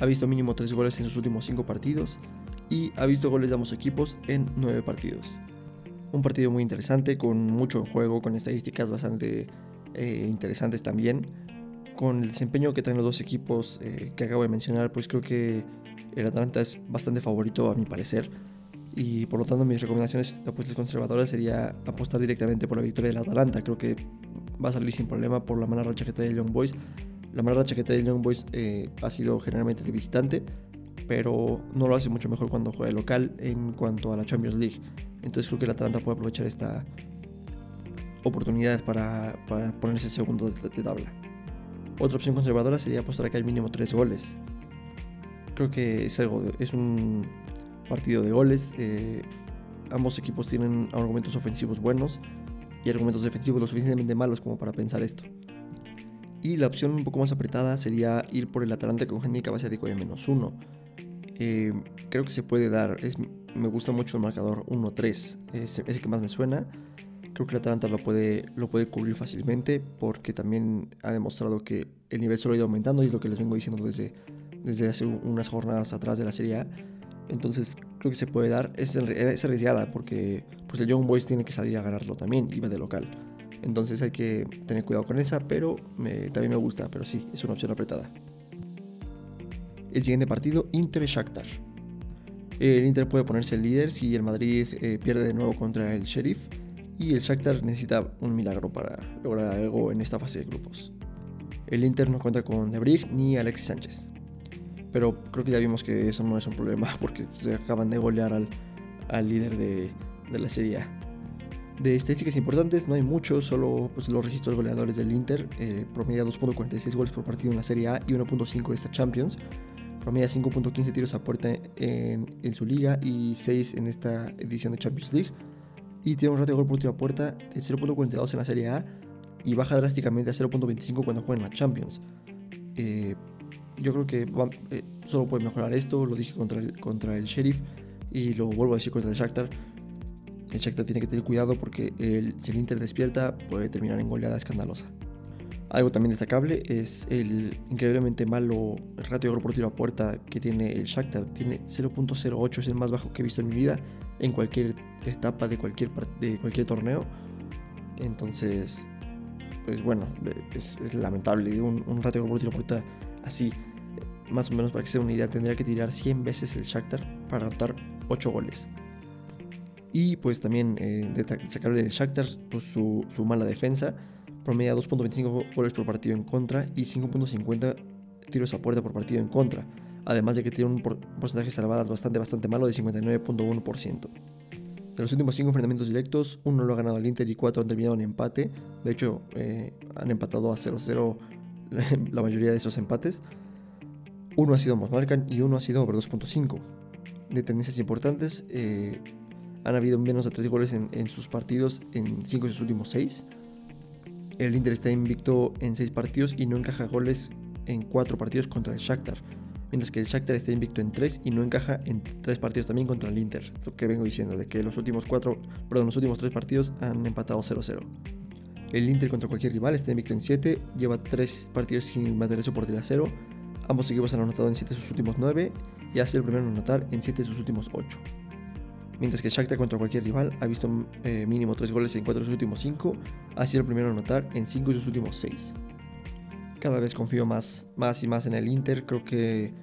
Ha 0.00 0.06
visto 0.06 0.28
mínimo 0.28 0.54
3 0.54 0.72
goles 0.72 0.98
en 0.98 1.06
sus 1.06 1.16
últimos 1.16 1.46
5 1.46 1.64
partidos 1.64 2.20
y 2.68 2.92
ha 2.96 3.06
visto 3.06 3.30
goles 3.30 3.50
de 3.50 3.54
ambos 3.54 3.72
equipos 3.72 4.18
en 4.28 4.46
9 4.56 4.82
partidos. 4.82 5.38
Un 6.12 6.22
partido 6.22 6.50
muy 6.50 6.62
interesante, 6.62 7.16
con 7.16 7.46
mucho 7.46 7.84
juego, 7.86 8.20
con 8.20 8.36
estadísticas 8.36 8.90
bastante 8.90 9.46
eh, 9.94 10.26
interesantes 10.28 10.82
también. 10.82 11.26
Con 11.96 12.22
el 12.22 12.28
desempeño 12.28 12.74
que 12.74 12.82
traen 12.82 12.96
los 12.96 13.04
dos 13.04 13.20
equipos 13.20 13.80
eh, 13.82 14.12
que 14.14 14.24
acabo 14.24 14.42
de 14.42 14.48
mencionar, 14.48 14.92
pues 14.92 15.08
creo 15.08 15.20
que 15.20 15.64
el 16.16 16.26
Atlanta 16.26 16.60
es 16.60 16.78
bastante 16.88 17.20
favorito 17.20 17.70
a 17.70 17.74
mi 17.74 17.84
parecer 17.84 18.30
y 19.00 19.24
por 19.24 19.40
lo 19.40 19.46
tanto 19.46 19.64
mis 19.64 19.80
recomendaciones 19.80 20.44
de 20.44 20.50
apuestas 20.50 20.76
conservadoras 20.76 21.30
sería 21.30 21.74
apostar 21.86 22.20
directamente 22.20 22.68
por 22.68 22.76
la 22.76 22.82
victoria 22.82 23.08
del 23.08 23.16
Atalanta. 23.16 23.64
Creo 23.64 23.78
que 23.78 23.96
va 24.62 24.68
a 24.68 24.72
salir 24.72 24.92
sin 24.92 25.06
problema 25.06 25.42
por 25.42 25.58
la 25.58 25.66
mala 25.66 25.82
racha 25.82 26.04
que 26.04 26.12
trae 26.12 26.28
el 26.28 26.36
Young 26.36 26.52
Boys. 26.52 26.74
La 27.32 27.42
mala 27.42 27.62
racha 27.62 27.74
que 27.74 27.82
trae 27.82 27.96
el 27.96 28.04
Young 28.04 28.20
Boys 28.20 28.44
eh, 28.52 28.90
ha 29.00 29.08
sido 29.08 29.40
generalmente 29.40 29.82
de 29.84 29.90
visitante, 29.90 30.42
pero 31.08 31.62
no 31.74 31.88
lo 31.88 31.96
hace 31.96 32.10
mucho 32.10 32.28
mejor 32.28 32.50
cuando 32.50 32.72
juega 32.72 32.92
local 32.92 33.34
en 33.38 33.72
cuanto 33.72 34.12
a 34.12 34.18
la 34.18 34.26
Champions 34.26 34.56
League. 34.56 34.82
Entonces 35.22 35.48
creo 35.48 35.58
que 35.58 35.64
el 35.64 35.70
Atalanta 35.70 36.00
puede 36.00 36.16
aprovechar 36.16 36.44
esta 36.44 36.84
oportunidad 38.22 38.84
para, 38.84 39.34
para 39.48 39.72
ponerse 39.80 40.10
segundo 40.10 40.50
de, 40.50 40.60
de 40.60 40.82
tabla. 40.82 41.10
Otra 41.98 42.16
opción 42.16 42.34
conservadora 42.34 42.78
sería 42.78 43.00
apostar 43.00 43.24
a 43.24 43.30
que 43.30 43.38
hay 43.38 43.44
mínimo 43.44 43.70
3 43.70 43.94
goles. 43.94 44.36
Creo 45.54 45.70
que 45.70 46.04
es 46.04 46.20
algo, 46.20 46.42
es 46.58 46.74
un 46.74 47.26
partido 47.90 48.22
de 48.22 48.30
goles. 48.30 48.72
Eh, 48.78 49.20
ambos 49.90 50.18
equipos 50.18 50.46
tienen 50.46 50.88
argumentos 50.92 51.36
ofensivos 51.36 51.80
buenos 51.80 52.20
y 52.82 52.88
argumentos 52.88 53.22
defensivos 53.22 53.60
lo 53.60 53.66
suficientemente 53.66 54.14
malos 54.14 54.40
como 54.40 54.56
para 54.56 54.72
pensar 54.72 55.02
esto. 55.02 55.24
Y 56.40 56.56
la 56.56 56.68
opción 56.68 56.92
un 56.92 57.04
poco 57.04 57.18
más 57.18 57.32
apretada 57.32 57.76
sería 57.76 58.24
ir 58.32 58.50
por 58.50 58.62
el 58.62 58.72
Atalanta 58.72 59.06
con 59.06 59.22
handicap 59.22 59.54
asiático 59.54 59.86
de 59.86 59.94
menos 59.94 60.26
1. 60.26 60.58
Eh, 61.34 61.74
creo 62.08 62.24
que 62.24 62.30
se 62.30 62.42
puede 62.42 62.70
dar. 62.70 62.96
Es, 63.02 63.16
me 63.18 63.68
gusta 63.68 63.92
mucho 63.92 64.16
el 64.16 64.22
marcador 64.22 64.64
1-3. 64.66 65.38
Es, 65.52 65.78
el 65.80 66.00
que 66.00 66.08
más 66.08 66.22
me 66.22 66.28
suena. 66.28 66.66
Creo 67.34 67.46
que 67.46 67.54
el 67.54 67.60
Atalanta 67.60 67.88
lo 67.88 67.98
puede, 67.98 68.46
lo 68.56 68.70
puede 68.70 68.88
cubrir 68.88 69.16
fácilmente 69.16 69.82
porque 69.98 70.32
también 70.32 70.94
ha 71.02 71.12
demostrado 71.12 71.62
que 71.62 71.88
el 72.08 72.20
nivel 72.20 72.38
solo 72.38 72.54
ha 72.54 72.56
ido 72.56 72.64
aumentando 72.64 73.02
y 73.02 73.06
es 73.06 73.12
lo 73.12 73.20
que 73.20 73.28
les 73.28 73.38
vengo 73.38 73.54
diciendo 73.54 73.84
desde, 73.84 74.14
desde 74.64 74.88
hace 74.88 75.04
unas 75.04 75.48
jornadas 75.48 75.92
atrás 75.92 76.18
de 76.18 76.24
la 76.24 76.32
Serie 76.32 76.56
A 76.56 76.66
Entonces 77.30 77.76
creo 77.98 78.10
que 78.10 78.16
se 78.16 78.26
puede 78.26 78.48
dar. 78.48 78.72
Es, 78.76 78.96
es 78.96 79.44
arriesgada 79.44 79.90
porque 79.90 80.44
pues 80.66 80.80
el 80.80 80.88
Young 80.88 81.06
Boys 81.06 81.26
tiene 81.26 81.44
que 81.44 81.52
salir 81.52 81.78
a 81.78 81.82
ganarlo 81.82 82.16
también 82.16 82.48
y 82.52 82.60
va 82.60 82.68
de 82.68 82.78
local. 82.78 83.08
Entonces 83.62 84.00
hay 84.02 84.10
que 84.10 84.44
tener 84.66 84.84
cuidado 84.84 85.04
con 85.04 85.18
esa, 85.18 85.40
pero 85.40 85.76
también 86.32 86.50
me 86.50 86.56
gusta, 86.56 86.90
pero 86.90 87.04
sí, 87.04 87.28
es 87.32 87.44
una 87.44 87.52
opción 87.54 87.70
apretada. 87.70 88.10
El 89.92 90.02
siguiente 90.02 90.26
partido, 90.26 90.68
Inter-Shakhtar. 90.72 91.46
El 92.58 92.86
Inter 92.86 93.08
puede 93.08 93.24
ponerse 93.24 93.56
el 93.56 93.62
líder 93.62 93.90
si 93.90 94.14
el 94.14 94.22
Madrid 94.22 94.68
eh, 94.80 94.98
pierde 95.02 95.24
de 95.24 95.34
nuevo 95.34 95.52
contra 95.54 95.94
el 95.94 96.02
Sheriff 96.02 96.38
y 96.98 97.14
el 97.14 97.20
Shakhtar 97.20 97.62
necesita 97.64 98.12
un 98.20 98.36
milagro 98.36 98.70
para 98.70 98.98
lograr 99.24 99.54
algo 99.54 99.90
en 99.90 100.00
esta 100.00 100.18
fase 100.18 100.40
de 100.40 100.44
grupos. 100.44 100.92
El 101.66 101.84
Inter 101.84 102.10
no 102.10 102.18
cuenta 102.18 102.42
con 102.42 102.70
De 102.70 103.06
ni 103.12 103.36
Alexis 103.36 103.66
Sánchez. 103.66 104.10
Pero 104.92 105.14
creo 105.30 105.44
que 105.44 105.52
ya 105.52 105.58
vimos 105.58 105.84
que 105.84 106.08
eso 106.08 106.22
no 106.24 106.36
es 106.36 106.46
un 106.46 106.54
problema 106.54 106.88
porque 107.00 107.26
se 107.32 107.54
acaban 107.54 107.90
de 107.90 107.98
golear 107.98 108.32
al, 108.32 108.48
al 109.08 109.28
líder 109.28 109.56
de, 109.56 109.90
de, 110.30 110.38
la 110.38 110.48
Serie 110.48 110.78
A. 110.78 110.88
De 111.80 111.96
estadísticas 111.96 112.36
importantes 112.36 112.88
no 112.88 112.94
hay 112.94 113.02
mucho, 113.02 113.40
solo 113.40 113.90
pues, 113.94 114.08
los 114.08 114.24
registros 114.24 114.56
goleadores 114.56 114.96
del 114.96 115.12
Inter. 115.12 115.48
Eh, 115.58 115.86
promedia 115.94 116.24
2.46 116.24 116.94
goles 116.94 117.12
por 117.12 117.24
partido 117.24 117.52
en 117.52 117.56
la 117.56 117.62
Serie 117.62 117.88
A 117.88 118.02
y 118.06 118.12
1.5 118.12 118.68
de 118.68 118.74
esta 118.74 118.90
Champions. 118.90 119.38
Promedia 120.00 120.28
5.15 120.28 120.92
tiros 120.92 121.14
a 121.14 121.22
puerta 121.22 121.50
en, 121.76 122.38
en, 122.42 122.52
su 122.52 122.64
liga 122.64 122.98
y 123.02 123.34
6 123.34 123.74
en 123.74 123.86
esta 123.86 124.30
edición 124.38 124.72
de 124.72 124.78
Champions 124.78 125.12
League. 125.12 125.30
Y 126.04 126.16
tiene 126.16 126.32
un 126.32 126.38
ratio 126.38 126.54
de 126.54 126.62
gol 126.62 126.66
por 126.66 126.78
tiro 126.78 126.96
puerta 126.96 127.32
de 127.32 127.60
0.42 127.60 128.32
en 128.32 128.38
la 128.38 128.44
Serie 128.44 128.68
A 128.68 128.84
y 129.44 129.54
baja 129.54 129.76
drásticamente 129.76 130.30
a 130.30 130.32
0.25 130.32 131.04
cuando 131.04 131.22
juega 131.22 131.42
en 131.42 131.50
la 131.50 131.50
Champions. 131.50 132.00
Eh, 132.76 133.14
yo 133.80 133.92
creo 133.92 134.06
que 134.06 134.26
eh, 134.70 134.82
solo 135.04 135.26
puede 135.26 135.44
mejorar 135.44 135.72
esto, 135.72 136.04
lo 136.04 136.14
dije 136.14 136.34
contra 136.34 136.60
el, 136.60 136.78
contra 136.78 137.16
el 137.16 137.24
Sheriff 137.24 137.60
y 138.10 138.34
lo 138.34 138.46
vuelvo 138.46 138.74
a 138.74 138.76
decir 138.76 138.92
contra 138.92 139.10
el 139.10 139.16
Shakhtar. 139.16 139.48
El 140.52 140.58
Shakhtar 140.58 140.84
tiene 140.84 141.00
que 141.00 141.06
tener 141.06 141.24
cuidado 141.24 141.54
porque 141.54 141.92
el, 141.98 142.34
si 142.40 142.50
el 142.50 142.58
Inter 142.58 142.78
despierta 142.78 143.36
puede 143.50 143.68
terminar 143.68 143.98
en 144.00 144.08
goleada 144.08 144.36
escandalosa. 144.36 144.86
Algo 145.70 145.92
también 145.92 146.10
destacable 146.10 146.64
es 146.66 147.06
el 147.10 147.56
increíblemente 147.70 148.26
malo 148.26 148.76
ratio 148.96 149.30
de 149.30 149.34
gol 149.36 149.42
por 149.42 149.54
tiro 149.54 149.68
a 149.68 149.74
puerta 149.74 150.18
que 150.28 150.40
tiene 150.40 150.72
el 150.72 150.84
Shakhtar. 150.84 151.26
Tiene 151.26 151.60
0.08, 151.66 152.58
es 152.58 152.68
el 152.68 152.74
más 152.74 152.90
bajo 152.90 153.12
que 153.12 153.22
he 153.22 153.24
visto 153.24 153.40
en 153.40 153.48
mi 153.48 153.54
vida 153.54 153.78
en 154.18 154.32
cualquier 154.32 154.74
etapa 155.06 155.46
de 155.46 155.58
cualquier, 155.58 155.90
de 156.20 156.38
cualquier 156.38 156.66
torneo. 156.66 157.06
Entonces, 157.98 158.84
pues 159.64 159.82
bueno, 159.82 160.08
es, 160.52 160.76
lamentable. 160.92 161.60
Un, 161.60 161.84
un 161.86 162.02
ratio 162.02 162.22
de 162.22 162.28
gol 162.28 162.30
por 162.30 162.38
tiro 162.40 162.50
a 162.50 162.54
puerta 162.54 162.84
así, 163.24 163.52
más 164.30 164.50
o 164.50 164.54
menos 164.54 164.72
para 164.72 164.84
que 164.84 164.90
se 164.90 164.98
una 164.98 165.12
idea, 165.12 165.28
tendría 165.28 165.56
que 165.56 165.64
tirar 165.64 165.92
100 165.92 166.24
veces 166.24 166.56
el 166.56 166.64
Shakhtar 166.64 167.06
para 167.28 167.46
anotar 167.46 167.74
8 168.08 168.30
goles. 168.30 168.68
Y 169.92 170.16
pues 170.16 170.40
también 170.40 170.76
eh, 170.80 171.10
destacable 171.14 171.82
del 171.82 171.90
Shakhtar, 171.90 172.26
pues 172.50 172.64
su, 172.64 173.04
su 173.14 173.24
mala 173.24 173.44
defensa, 173.44 173.94
promedia 174.44 174.74
2.25 174.74 175.54
goles 175.54 175.72
por 175.72 175.84
partido 175.84 176.14
en 176.14 176.24
contra 176.24 176.66
y 176.76 176.82
5.50 176.82 177.76
tiros 178.30 178.54
a 178.54 178.62
puerta 178.62 178.82
por 178.82 178.92
partido 178.92 179.20
en 179.20 179.28
contra, 179.28 179.66
además 180.04 180.36
de 180.36 180.44
que 180.44 180.50
tiene 180.50 180.70
un 180.70 180.80
porcentaje 180.80 181.46
de 181.46 181.50
salvadas 181.50 181.88
bastante, 181.88 182.18
bastante 182.18 182.48
malo 182.48 182.66
de 182.66 182.72
59.1%. 182.72 184.08
De 184.96 185.02
los 185.02 185.12
últimos 185.12 185.34
5 185.34 185.48
enfrentamientos 185.48 185.88
directos, 185.88 186.40
uno 186.44 186.64
lo 186.64 186.74
ha 186.74 186.76
ganado 186.76 186.98
el 186.98 187.06
Inter 187.06 187.28
y 187.28 187.34
4 187.34 187.62
han 187.62 187.68
terminado 187.68 187.94
en 187.94 188.02
empate. 188.02 188.50
De 188.84 188.90
hecho, 188.90 189.22
eh, 189.34 189.72
han 189.94 190.10
empatado 190.10 190.52
a 190.52 190.56
0-0 190.56 191.16
la 192.12 192.22
mayoría 192.22 192.50
de 192.50 192.56
esos 192.56 192.76
empates. 192.76 193.22
Uno 194.36 194.54
ha 194.54 194.58
sido 194.58 194.76
Mosmarcan 194.76 195.26
y 195.28 195.40
uno 195.40 195.56
ha 195.56 195.60
sido 195.60 195.82
over 195.82 195.96
2.5. 195.96 196.58
De 197.30 197.42
tendencias 197.42 197.78
importantes, 197.78 198.44
eh, 198.48 199.00
han 199.64 199.74
habido 199.74 199.98
menos 199.98 200.24
de 200.24 200.30
3 200.30 200.48
goles 200.48 200.72
en, 200.72 201.06
sus 201.06 201.28
partidos 201.28 201.82
en 201.92 202.24
5 202.24 202.46
de 202.46 202.52
sus 202.52 202.62
últimos 202.62 202.88
6. 202.90 203.26
El 204.38 204.56
Inter 204.56 204.72
está 204.72 204.90
invicto 204.90 205.52
en 205.60 205.76
6 205.76 205.90
partidos 205.90 206.34
y 206.36 206.46
no 206.46 206.56
encaja 206.56 206.86
goles 206.86 207.30
en 207.66 207.82
4 207.82 208.16
partidos 208.16 208.48
contra 208.48 208.72
el 208.72 208.78
Shakhtar. 208.78 209.18
Mientras 209.70 209.90
que 209.90 210.00
el 210.00 210.06
Shakhtar 210.06 210.34
está 210.34 210.50
invicto 210.50 210.80
en 210.80 210.90
3 210.90 211.20
y 211.24 211.30
no 211.30 211.42
encaja 211.42 211.78
en 211.84 212.02
3 212.02 212.38
partidos 212.38 212.68
también 212.68 212.88
contra 212.88 213.10
el 213.10 213.18
Inter. 213.18 213.52
Lo 213.64 213.76
que 213.76 213.86
vengo 213.86 214.02
diciendo, 214.02 214.36
de 214.36 214.46
que 214.46 214.62
los 214.62 214.76
últimos, 214.76 215.06
4, 215.06 215.40
perdón, 215.68 215.86
los 215.86 215.96
últimos 215.96 216.18
3 216.18 216.32
partidos 216.32 216.72
han 216.80 217.06
empatado 217.06 217.40
0-0. 217.40 217.80
El 218.72 218.88
Inter 218.88 219.10
contra 219.10 219.28
cualquier 219.28 219.52
rival 219.52 219.74
está 219.74 219.90
invicto 219.90 220.14
en 220.14 220.20
7, 220.20 220.58
lleva 220.76 221.02
3 221.02 221.50
partidos 221.52 221.84
sin 221.84 222.16
mantener 222.16 222.42
su 222.42 222.52
portería 222.52 222.80
a 222.80 222.84
0. 222.84 223.04
Ambos 223.70 223.88
equipos 223.88 224.12
han 224.14 224.20
anotado 224.20 224.48
en 224.48 224.56
7 224.56 224.74
de 224.74 224.80
sus 224.80 224.90
últimos 224.90 225.14
9 225.16 225.52
y 225.94 226.00
ha 226.00 226.06
sido 226.06 226.18
el 226.18 226.24
primero 226.24 226.44
en 226.44 226.50
anotar 226.50 226.88
en 226.90 227.00
7 227.00 227.22
de 227.22 227.28
sus 227.28 227.38
últimos 227.38 227.70
8. 227.72 227.98
Mientras 228.98 229.22
que 229.22 229.28
Shakhtar 229.28 229.58
contra 229.58 229.78
cualquier 229.78 230.02
rival 230.02 230.36
ha 230.40 230.46
visto 230.48 230.88
eh, 231.04 231.24
mínimo 231.24 231.54
3 231.54 231.70
goles 231.70 231.94
en 231.94 232.02
4 232.02 232.18
de 232.18 232.24
sus 232.24 232.32
últimos 232.32 232.58
5, 232.58 232.96
ha 233.36 233.46
sido 233.46 233.60
el 233.60 233.66
primero 233.66 233.86
en 233.86 233.92
anotar 233.92 234.28
en 234.34 234.44
5 234.44 234.70
de 234.70 234.74
sus 234.74 234.88
últimos 234.88 235.14
6. 235.14 235.54
Cada 236.58 236.80
vez 236.80 236.94
confío 236.94 237.26
más, 237.26 237.68
más 237.76 238.02
y 238.02 238.08
más 238.08 238.26
en 238.26 238.34
el 238.34 238.48
Inter, 238.48 238.86
creo 238.86 239.04
que 239.04 239.54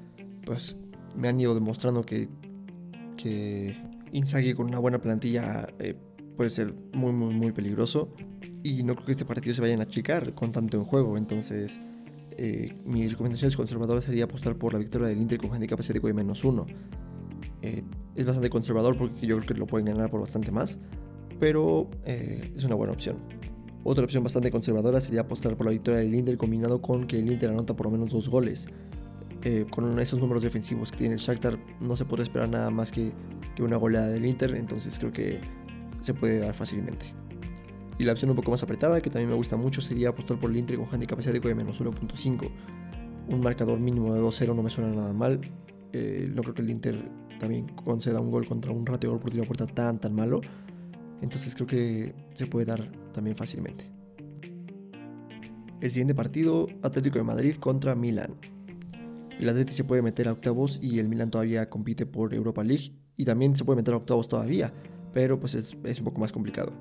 pues 0.45 0.77
me 1.13 1.27
han 1.27 1.37
ido 1.41 1.53
demostrando 1.53 2.05
que, 2.05 2.29
que 3.17 3.75
Inzaghi 4.13 4.53
con 4.53 4.67
una 4.67 4.79
buena 4.79 4.99
plantilla 5.01 5.67
eh, 5.79 5.95
puede 6.37 6.49
ser 6.49 6.73
muy 6.93 7.11
muy 7.11 7.33
muy 7.33 7.51
peligroso 7.51 8.13
y 8.63 8.83
no 8.83 8.95
creo 8.95 9.07
que 9.07 9.11
este 9.11 9.25
partido 9.25 9.53
se 9.53 9.59
vayan 9.59 9.81
a 9.81 9.83
achicar 9.83 10.33
con 10.33 10.53
tanto 10.53 10.77
en 10.77 10.85
juego. 10.85 11.17
Entonces, 11.17 11.81
eh, 12.37 12.75
mis 12.85 13.11
recomendaciones 13.11 13.57
conservadoras 13.57 14.03
sería 14.03 14.25
apostar 14.25 14.55
por 14.55 14.73
la 14.73 14.79
victoria 14.79 15.07
del 15.07 15.19
Inter 15.19 15.39
con 15.39 15.51
handicap 15.51 15.79
asiático 15.79 16.05
de 16.07 16.13
menos 16.13 16.43
uno. 16.43 16.67
Eh, 17.63 17.83
es 18.15 18.25
bastante 18.25 18.49
conservador 18.49 18.95
porque 18.95 19.25
yo 19.25 19.37
creo 19.37 19.47
que 19.47 19.59
lo 19.59 19.65
pueden 19.65 19.87
ganar 19.87 20.11
por 20.11 20.21
bastante 20.21 20.51
más, 20.51 20.77
pero 21.39 21.89
eh, 22.05 22.53
es 22.55 22.63
una 22.63 22.75
buena 22.75 22.93
opción. 22.93 23.17
Otra 23.83 24.03
opción 24.03 24.23
bastante 24.23 24.51
conservadora 24.51 25.01
sería 25.01 25.21
apostar 25.21 25.55
por 25.57 25.65
la 25.65 25.71
victoria 25.71 25.99
del 25.99 26.13
Inter 26.13 26.37
combinado 26.37 26.79
con 26.79 27.07
que 27.07 27.17
el 27.17 27.31
Inter 27.31 27.49
anota 27.49 27.75
por 27.75 27.87
lo 27.87 27.93
menos 27.93 28.11
dos 28.11 28.29
goles. 28.29 28.69
con 29.71 29.97
esos 29.99 30.19
números 30.19 30.43
defensivos 30.43 30.91
que 30.91 30.97
tiene 30.97 31.13
el 31.13 31.19
Shakhtar 31.19 31.57
no 31.79 31.95
se 31.95 32.05
puede 32.05 32.23
esperar 32.23 32.49
nada 32.49 32.69
más 32.69 32.91
que, 32.91 33.13
que 33.55 33.63
una 33.63 33.77
goleada 33.77 34.09
del 34.09 34.25
Inter, 34.25 34.55
entonces 34.55 34.99
creo 34.99 35.11
que 35.11 35.39
se 36.01 36.13
puede 36.13 36.39
dar 36.39 36.53
fácilmente. 36.53 37.26
Y 37.99 38.03
la 38.03 38.11
opción 38.11 38.29
un 38.29 38.35
poco 38.35 38.51
más 38.51 38.61
apretada, 38.61 39.01
que 39.01 39.09
también 39.09 39.29
me 39.29 39.35
gusta 39.35 39.57
mucho, 39.57 39.81
sería 39.81 40.09
apostar 40.09 40.37
por 40.37 40.51
el 40.51 40.57
Inter 40.57 40.77
con 40.77 40.87
handicap 40.91 41.17
asiático 41.19 41.47
de 41.47 41.55
menos 41.55 41.81
1.5. 41.81 42.49
Un 43.29 43.39
marcador 43.41 43.79
mínimo 43.79 44.13
de 44.13 44.21
2-0 44.21 44.55
no 44.55 44.63
me 44.63 44.69
suena 44.69 44.91
nada 44.93 45.13
mal. 45.13 45.41
Eh, 45.93 46.29
no 46.33 46.43
creo 46.43 46.53
que 46.53 46.61
el 46.61 46.69
Inter 46.69 47.09
también 47.39 47.67
conceda 47.69 48.19
un 48.19 48.29
gol 48.29 48.45
contra 48.45 48.71
un 48.71 48.85
ratio 48.85 49.11
gol 49.11 49.19
por 49.19 49.31
tiro 49.31 49.43
a 49.43 49.67
tan 49.67 49.99
tan 49.99 50.13
malo. 50.13 50.41
Entonces 51.21 51.55
creo 51.55 51.67
que 51.67 52.13
se 52.33 52.45
puede 52.45 52.65
dar 52.65 52.91
también 53.11 53.35
fácilmente. 53.35 53.85
El 55.81 55.91
siguiente 55.91 56.15
partido, 56.15 56.67
Atlético 56.81 57.17
de 57.17 57.23
Madrid 57.23 57.55
contra 57.55 57.95
Milan. 57.95 58.35
El 59.39 59.49
Atlético 59.49 59.75
se 59.75 59.83
puede 59.83 60.01
meter 60.01 60.27
a 60.27 60.31
octavos 60.31 60.79
y 60.81 60.99
el 60.99 61.07
Milan 61.09 61.29
todavía 61.29 61.69
compite 61.69 62.05
por 62.05 62.33
Europa 62.33 62.63
League 62.63 62.93
y 63.15 63.25
también 63.25 63.55
se 63.55 63.63
puede 63.65 63.77
meter 63.77 63.93
a 63.93 63.97
octavos 63.97 64.27
todavía, 64.27 64.73
pero 65.13 65.39
pues 65.39 65.55
es, 65.55 65.77
es 65.83 65.99
un 65.99 66.05
poco 66.05 66.19
más 66.19 66.31
complicado. 66.31 66.71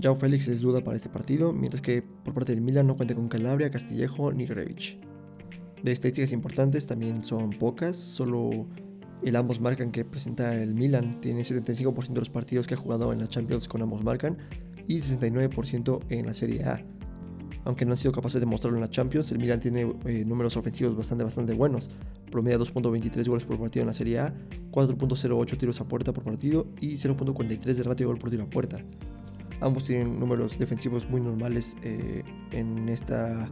Jao 0.00 0.14
Félix 0.14 0.48
es 0.48 0.60
duda 0.60 0.82
para 0.82 0.96
este 0.96 1.08
partido, 1.08 1.52
mientras 1.52 1.80
que 1.80 2.02
por 2.02 2.34
parte 2.34 2.54
del 2.54 2.62
Milan 2.62 2.86
no 2.86 2.96
cuenta 2.96 3.14
con 3.14 3.28
Calabria, 3.28 3.70
Castillejo 3.70 4.32
ni 4.32 4.46
Grevich. 4.46 4.98
De 5.82 5.92
estadísticas 5.92 6.32
importantes 6.32 6.86
también 6.86 7.24
son 7.24 7.50
pocas, 7.50 7.96
solo 7.96 8.50
el 9.22 9.36
ambos 9.36 9.60
marcan 9.60 9.92
que 9.92 10.04
presenta 10.04 10.54
el 10.54 10.74
Milan 10.74 11.20
tiene 11.20 11.42
75% 11.42 12.08
de 12.08 12.20
los 12.20 12.30
partidos 12.30 12.66
que 12.66 12.74
ha 12.74 12.76
jugado 12.76 13.12
en 13.12 13.20
la 13.20 13.28
Champions 13.28 13.68
con 13.68 13.82
ambos 13.82 14.02
marcan 14.02 14.38
y 14.88 14.96
69% 14.98 16.00
en 16.08 16.26
la 16.26 16.34
Serie 16.34 16.64
A. 16.64 16.84
Aunque 17.64 17.84
no 17.84 17.92
han 17.92 17.96
sido 17.96 18.12
capaces 18.12 18.40
de 18.40 18.46
mostrarlo 18.46 18.78
en 18.78 18.82
la 18.82 18.90
Champions, 18.90 19.30
el 19.30 19.38
Milan 19.38 19.60
tiene 19.60 19.94
eh, 20.06 20.24
números 20.24 20.56
ofensivos 20.56 20.96
bastante 20.96 21.22
bastante 21.22 21.52
buenos. 21.52 21.90
Promedia 22.30 22.58
2.23 22.58 23.28
goles 23.28 23.44
por 23.44 23.58
partido 23.60 23.82
en 23.82 23.86
la 23.88 23.94
Serie 23.94 24.18
A, 24.18 24.34
4.08 24.72 25.56
tiros 25.56 25.80
a 25.80 25.86
puerta 25.86 26.12
por 26.12 26.24
partido 26.24 26.66
y 26.80 26.94
0.43 26.94 27.74
de 27.74 27.82
ratio 27.82 28.06
de 28.06 28.12
gol 28.12 28.18
por 28.18 28.30
tiro 28.30 28.44
a 28.44 28.50
puerta. 28.50 28.84
Ambos 29.62 29.84
tienen 29.84 30.18
números 30.18 30.58
defensivos 30.58 31.08
muy 31.08 31.20
normales 31.20 31.76
eh, 31.82 32.24
en 32.50 32.88
esta 32.88 33.48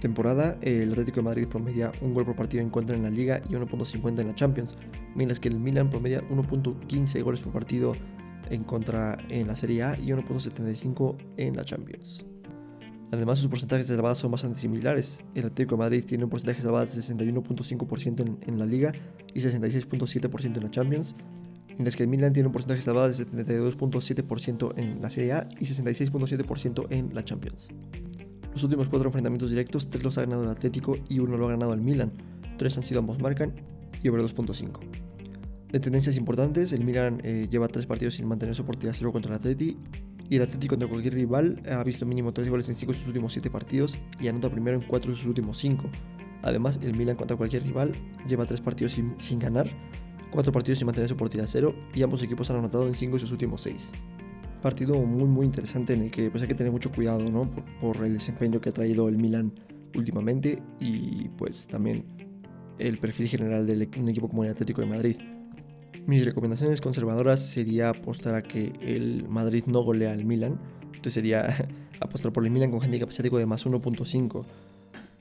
temporada. 0.00 0.58
El 0.62 0.90
Atlético 0.92 1.16
de 1.16 1.22
Madrid 1.24 1.46
promedia 1.46 1.92
un 2.00 2.14
gol 2.14 2.24
por 2.24 2.34
partido 2.34 2.62
en 2.62 2.70
contra 2.70 2.96
en 2.96 3.02
la 3.02 3.10
liga 3.10 3.42
y 3.48 3.52
1.50 3.52 4.20
en 4.20 4.28
la 4.28 4.34
Champions, 4.34 4.76
mientras 5.14 5.38
que 5.38 5.48
el 5.48 5.60
Milan 5.60 5.90
promedia 5.90 6.26
1.15 6.30 7.22
goles 7.22 7.42
por 7.42 7.52
partido 7.52 7.92
en 8.48 8.64
contra 8.64 9.18
en 9.28 9.46
la 9.46 9.56
Serie 9.56 9.82
A 9.82 9.94
y 9.98 10.06
1.75 10.06 11.16
en 11.36 11.56
la 11.56 11.64
Champions. 11.64 12.24
Además, 13.12 13.38
sus 13.38 13.48
porcentajes 13.48 13.86
de 13.86 13.94
salvadas 13.94 14.18
son 14.18 14.30
bastante 14.30 14.58
similares. 14.58 15.22
El 15.34 15.44
Atlético 15.44 15.76
de 15.76 15.80
Madrid 15.80 16.04
tiene 16.04 16.24
un 16.24 16.30
porcentaje 16.30 16.58
de 16.58 16.62
salvadas 16.62 16.96
de 16.96 17.14
61.5% 17.14 18.20
en, 18.20 18.38
en, 18.40 18.58
la 18.58 18.64
Liga 18.64 18.92
y 19.34 19.40
66.7% 19.40 20.56
en 20.56 20.62
la 20.62 20.70
Champions, 20.70 21.14
mientras 21.76 21.96
que 21.96 22.02
el 22.02 22.08
Milan 22.08 22.32
tiene 22.32 22.46
un 22.46 22.52
porcentaje 22.52 22.80
salvado 22.80 23.08
de 23.08 23.14
72.7% 23.14 24.74
en 24.76 25.00
la 25.02 25.10
Serie 25.10 25.32
A 25.32 25.48
y 25.58 25.64
66.7% 25.64 26.86
en 26.90 27.14
la 27.14 27.24
Champions. 27.24 27.70
Los 28.52 28.62
últimos 28.62 28.88
cuatro 28.88 29.08
enfrentamientos 29.08 29.50
directos, 29.50 29.90
tres 29.90 30.04
los 30.04 30.16
ha 30.18 30.22
ganado 30.22 30.44
el 30.44 30.50
Atlético 30.50 30.96
y 31.08 31.18
uno 31.18 31.36
lo 31.36 31.48
ha 31.48 31.50
ganado 31.50 31.74
el 31.74 31.80
Milan, 31.80 32.12
tres 32.56 32.76
han 32.76 32.84
sido 32.84 33.00
ambos 33.00 33.20
marcan 33.20 33.52
y 34.02 34.08
over 34.08 34.22
2.5. 34.22 34.80
De 35.72 35.80
tendencias 35.80 36.16
importantes, 36.16 36.72
el 36.72 36.84
Milan 36.84 37.20
eh, 37.24 37.48
lleva 37.50 37.66
tres 37.66 37.86
partidos 37.86 38.14
sin 38.14 38.28
mantener 38.28 38.54
su 38.54 38.64
portería 38.64 38.92
cero 38.94 39.10
contra 39.10 39.32
el 39.32 39.40
Atleti 39.40 39.76
y 40.30 40.36
el 40.36 40.42
Atleti 40.42 40.68
contra 40.68 40.88
cualquier 40.88 41.14
rival 41.14 41.60
ha 41.68 41.82
visto 41.82 42.06
mínimo 42.06 42.32
tres 42.32 42.48
goles 42.48 42.68
en 42.68 42.76
cinco 42.76 42.92
de 42.92 42.98
sus 42.98 43.08
últimos 43.08 43.32
siete 43.32 43.50
partidos 43.50 43.98
y 44.20 44.28
anota 44.28 44.48
primero 44.48 44.76
en 44.76 44.86
cuatro 44.86 45.10
de 45.10 45.16
sus 45.16 45.26
últimos 45.26 45.58
cinco. 45.58 45.90
Además, 46.42 46.78
el 46.80 46.96
Milan 46.96 47.16
contra 47.16 47.36
cualquier 47.36 47.64
rival 47.64 47.92
lleva 48.28 48.46
tres 48.46 48.60
partidos 48.60 48.92
sin, 48.92 49.18
sin 49.18 49.40
ganar, 49.40 49.66
cuatro 50.34 50.52
partidos 50.52 50.78
sin 50.78 50.86
mantener 50.86 51.08
su 51.08 51.16
portería 51.16 51.46
cero 51.46 51.74
y 51.94 52.02
ambos 52.02 52.22
equipos 52.22 52.50
han 52.50 52.56
anotado 52.56 52.86
en 52.86 52.94
cinco 52.94 53.14
de 53.16 53.20
sus 53.20 53.32
últimos 53.32 53.62
seis. 53.62 53.92
Partido 54.60 55.00
muy 55.00 55.28
muy 55.28 55.46
interesante 55.46 55.94
en 55.94 56.02
el 56.02 56.10
que 56.10 56.30
pues 56.30 56.42
hay 56.42 56.48
que 56.48 56.54
tener 56.54 56.72
mucho 56.72 56.90
cuidado 56.90 57.30
¿no? 57.30 57.50
por, 57.50 57.64
por 57.80 58.04
el 58.04 58.14
desempeño 58.14 58.60
que 58.60 58.70
ha 58.70 58.72
traído 58.72 59.08
el 59.08 59.16
Milan 59.16 59.52
últimamente 59.94 60.62
y 60.80 61.28
pues 61.30 61.66
también 61.66 62.04
el 62.78 62.98
perfil 62.98 63.28
general 63.28 63.66
de 63.66 63.88
un 63.98 64.08
equipo 64.08 64.28
como 64.28 64.44
el 64.44 64.50
Atlético 64.50 64.80
de 64.80 64.86
Madrid. 64.88 65.16
Mis 66.06 66.24
recomendaciones 66.24 66.80
conservadoras 66.80 67.40
sería 67.40 67.90
apostar 67.90 68.34
a 68.34 68.42
que 68.42 68.72
el 68.82 69.28
Madrid 69.28 69.64
no 69.66 69.82
golea 69.82 70.12
al 70.12 70.24
Milan. 70.24 70.60
Entonces 70.86 71.14
sería 71.14 71.46
apostar 72.00 72.32
por 72.32 72.44
el 72.44 72.50
Milan 72.50 72.70
con 72.70 72.82
handicap 72.82 73.08
asiático 73.08 73.38
de 73.38 73.46
más 73.46 73.64
1.5. 73.66 74.44